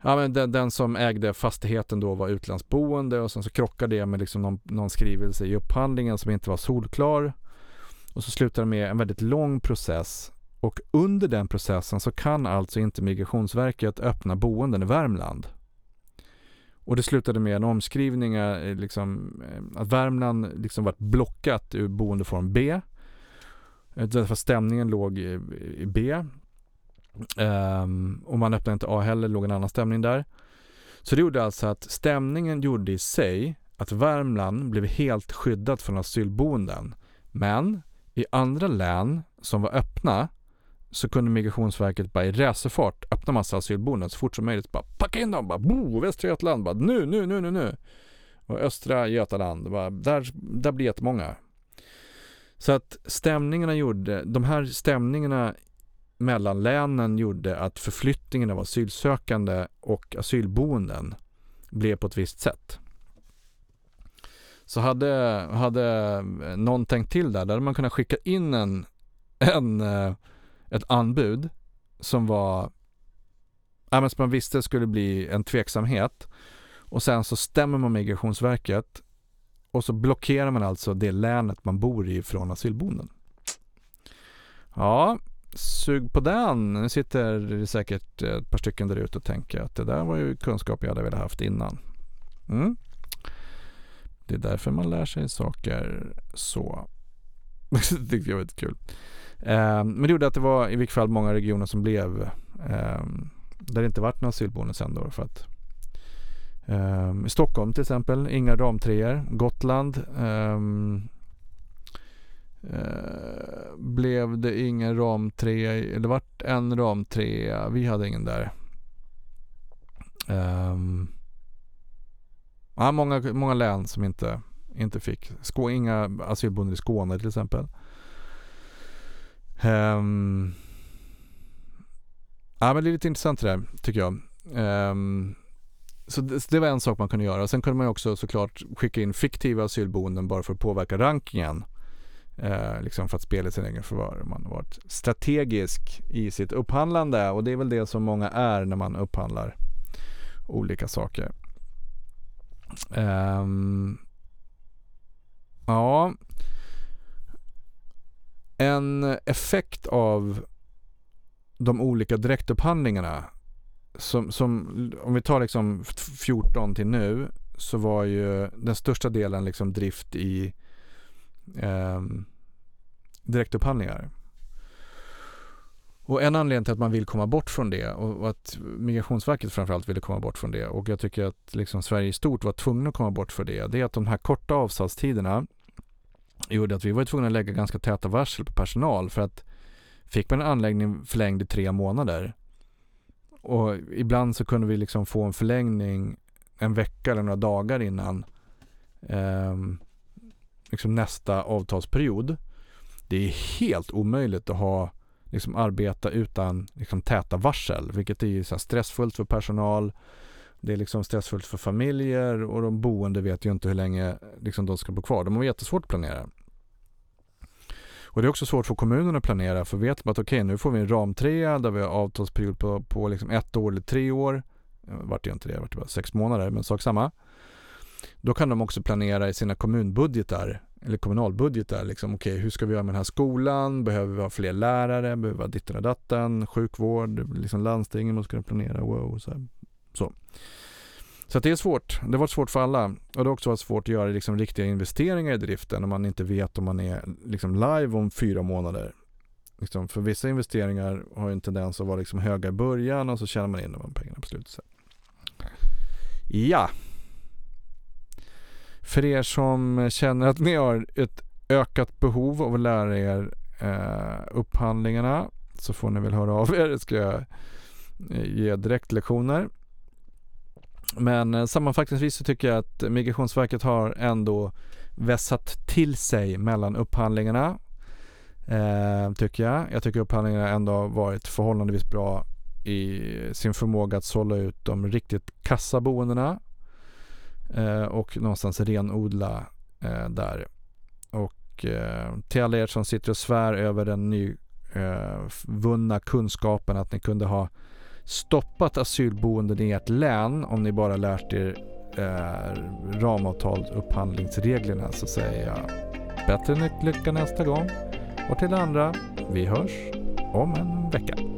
[0.03, 4.07] Ja, men den, den, som ägde fastigheten då var utlandsboende och sen så krockade det
[4.07, 7.33] med liksom någon, någon skrivelse i upphandlingen som inte var solklar.
[8.13, 12.47] Och så slutade det med en väldigt lång process och under den processen så kan
[12.47, 15.47] alltså inte Migrationsverket öppna boenden i Värmland.
[16.89, 21.89] Och det slutade med en omskrivning, eh, liksom, eh, att Värmland liksom var blockat ur
[21.89, 22.71] boendeform B.
[22.71, 22.81] Eh,
[23.95, 25.41] därför därför stämningen låg i,
[25.77, 26.25] i B.
[27.37, 30.25] Um, och man öppnade inte A heller, låg en annan stämning där.
[31.03, 35.99] Så det gjorde alltså att stämningen gjorde i sig att Värmland blev helt skyddat från
[35.99, 36.95] asylboenden.
[37.31, 37.83] Men
[38.15, 40.29] i andra län som var öppna
[40.91, 44.73] så kunde Migrationsverket bara i racerfart öppna massa asylboenden så fort som möjligt.
[44.73, 47.77] Bara packa in dem, bara bo, Västra Götaland, bara nu, nu, nu, nu, nu.
[48.47, 51.37] Och Östra Götaland, bara, där, där blir jättemånga.
[52.59, 55.55] Så att stämningarna gjorde, de här stämningarna
[56.19, 61.15] mellan länen gjorde att förflyttningen av asylsökande och asylboenden
[61.71, 62.79] blev på ett visst sätt.
[64.65, 66.23] Så hade, hade
[66.57, 68.87] någon tänkt till där, där hade man kunnat skicka in en,
[69.39, 70.13] en, eh,
[70.71, 71.49] ett anbud
[72.01, 72.71] som var,
[73.91, 76.29] som man visste skulle bli en tveksamhet
[76.79, 79.03] och sen så stämmer man Migrationsverket
[79.71, 83.09] och så blockerar man alltså det länet man bor i från asylboenden.
[84.77, 85.19] Ja,
[85.55, 86.73] sug på den.
[86.73, 90.17] Nu sitter det säkert ett par stycken där ute och tänker att det där var
[90.17, 91.79] ju kunskap jag hade velat haft innan.
[92.49, 92.77] Mm.
[94.27, 96.89] Det är därför man lär sig saker så.
[97.71, 98.77] det tyckte jag var lite kul.
[99.41, 102.23] Eh, men det gjorde att det var i vilket fall många regioner som blev
[102.69, 103.03] eh,
[103.59, 105.47] där det inte vart några asylboenden sen då för att
[106.67, 109.27] eh, i Stockholm till exempel, inga ramtreor.
[109.31, 111.09] Gotland um,
[112.63, 118.51] Eh, blev det ingen ram 3, eller vart en ram 3, vi hade ingen där.
[120.29, 121.09] Um,
[122.75, 124.41] ja, många, många län som inte,
[124.75, 125.33] inte fick.
[125.43, 127.67] Skå, inga asylboenden i Skåne till exempel.
[129.65, 130.55] Um,
[132.59, 134.21] ja, men det är lite intressant det där tycker jag.
[134.91, 135.35] Um,
[136.07, 137.49] så det, så det, var en sak man kunde göra.
[137.49, 141.65] Sen kunde man också såklart skicka in fiktiva asylboenden bara för att påverka rankingen.
[142.37, 144.23] Eh, liksom för att spela sin egen förvar.
[144.25, 148.65] Man har varit strategisk i sitt upphandlande och det är väl det som många är
[148.65, 149.57] när man upphandlar
[150.47, 151.33] olika saker.
[152.89, 153.99] Um,
[155.67, 156.13] ja,
[158.59, 160.47] en effekt av
[161.59, 163.25] de olika direktupphandlingarna
[163.95, 164.69] som, som
[165.03, 165.85] om vi tar liksom
[166.19, 170.53] 14 till nu så var ju den största delen liksom drift i
[171.57, 172.03] eh,
[173.23, 174.11] direktupphandlingar.
[176.03, 179.89] Och en anledning till att man vill komma bort från det och att Migrationsverket framförallt
[179.89, 182.89] ville komma bort från det och jag tycker att liksom Sverige i stort var tvungna
[182.89, 183.67] att komma bort från det.
[183.67, 185.47] Det är att de här korta avsatstiderna
[186.55, 189.45] gjorde att vi var tvungna att lägga ganska täta varsel på personal för att
[190.07, 192.33] fick man en anläggning förlängd i tre månader
[193.41, 196.17] och ibland så kunde vi liksom få en förlängning
[196.59, 198.25] en vecka eller några dagar innan
[199.03, 199.57] eh,
[200.71, 202.37] liksom nästa avtalsperiod.
[203.09, 204.91] Det är helt omöjligt att ha,
[205.25, 209.93] liksom, arbeta utan liksom, täta varsel, vilket är så stressfullt för personal.
[210.61, 214.67] Det är liksom stressfullt för familjer och de boende vet ju inte hur länge liksom,
[214.67, 215.25] de ska bo kvar.
[215.25, 216.29] De har jättesvårt att planera.
[218.09, 220.45] Och det är också svårt för kommunerna att planera för vet man att okej okay,
[220.45, 223.81] nu får vi en ramtrea där vi har avtalsperiod på, på liksom ett år eller
[223.81, 224.43] tre år.
[224.81, 227.11] Vart det inte det, vart det bara sex månader men sak samma.
[228.21, 231.85] Då kan de också planera i sina kommunbudgetar eller kommunalbudgetar.
[231.85, 233.85] Liksom, Okej, okay, hur ska vi göra med den här skolan?
[233.85, 235.17] Behöver vi ha fler lärare?
[235.17, 236.47] Behöver vi ha ditten och datten?
[236.47, 237.37] Sjukvård?
[237.39, 238.81] Liksom landstingen måste kunna planera.
[238.81, 239.47] Wow, så,
[239.93, 240.13] så
[241.29, 242.01] så det är svårt.
[242.03, 242.85] Det har varit svårt för alla.
[242.85, 246.07] Och det har också varit svårt att göra liksom, riktiga investeringar i driften om man
[246.07, 248.95] inte vet om man är liksom, live om fyra månader.
[249.61, 253.27] Liksom, för vissa investeringar har en tendens att vara liksom, höga i början och så
[253.27, 254.59] tjänar man in de pengarna på slutet.
[256.29, 256.71] Ja,
[258.83, 264.27] för er som känner att ni har ett ökat behov av att lära er eh,
[264.31, 266.77] upphandlingarna så får ni väl höra av er.
[266.77, 267.25] Ska jag
[268.11, 269.49] eh, ge direktlektioner.
[270.97, 274.53] Men eh, sammanfattningsvis så tycker jag att Migrationsverket har ändå
[274.95, 277.59] vässat till sig mellan upphandlingarna.
[278.47, 279.67] Eh, tycker jag.
[279.73, 282.25] Jag tycker upphandlingarna ändå har varit förhållandevis bra
[282.65, 286.41] i sin förmåga att sålla ut de riktigt kassa boendena
[287.55, 289.47] eh, och någonstans renodla
[289.81, 290.49] eh, där.
[291.11, 296.93] Och eh, till alla er som sitter och svär över den nyvunna eh, kunskapen att
[296.93, 297.49] ni kunde ha
[298.09, 301.57] stoppat asylboenden i ert län om ni bara lärt er
[301.99, 302.63] eh,
[303.01, 305.71] ramavtal upphandlingsreglerna så säger jag
[306.27, 307.69] bättre lycka nästa gång.
[308.31, 308.95] Och till andra,
[309.33, 309.73] vi hörs
[310.33, 311.38] om en vecka.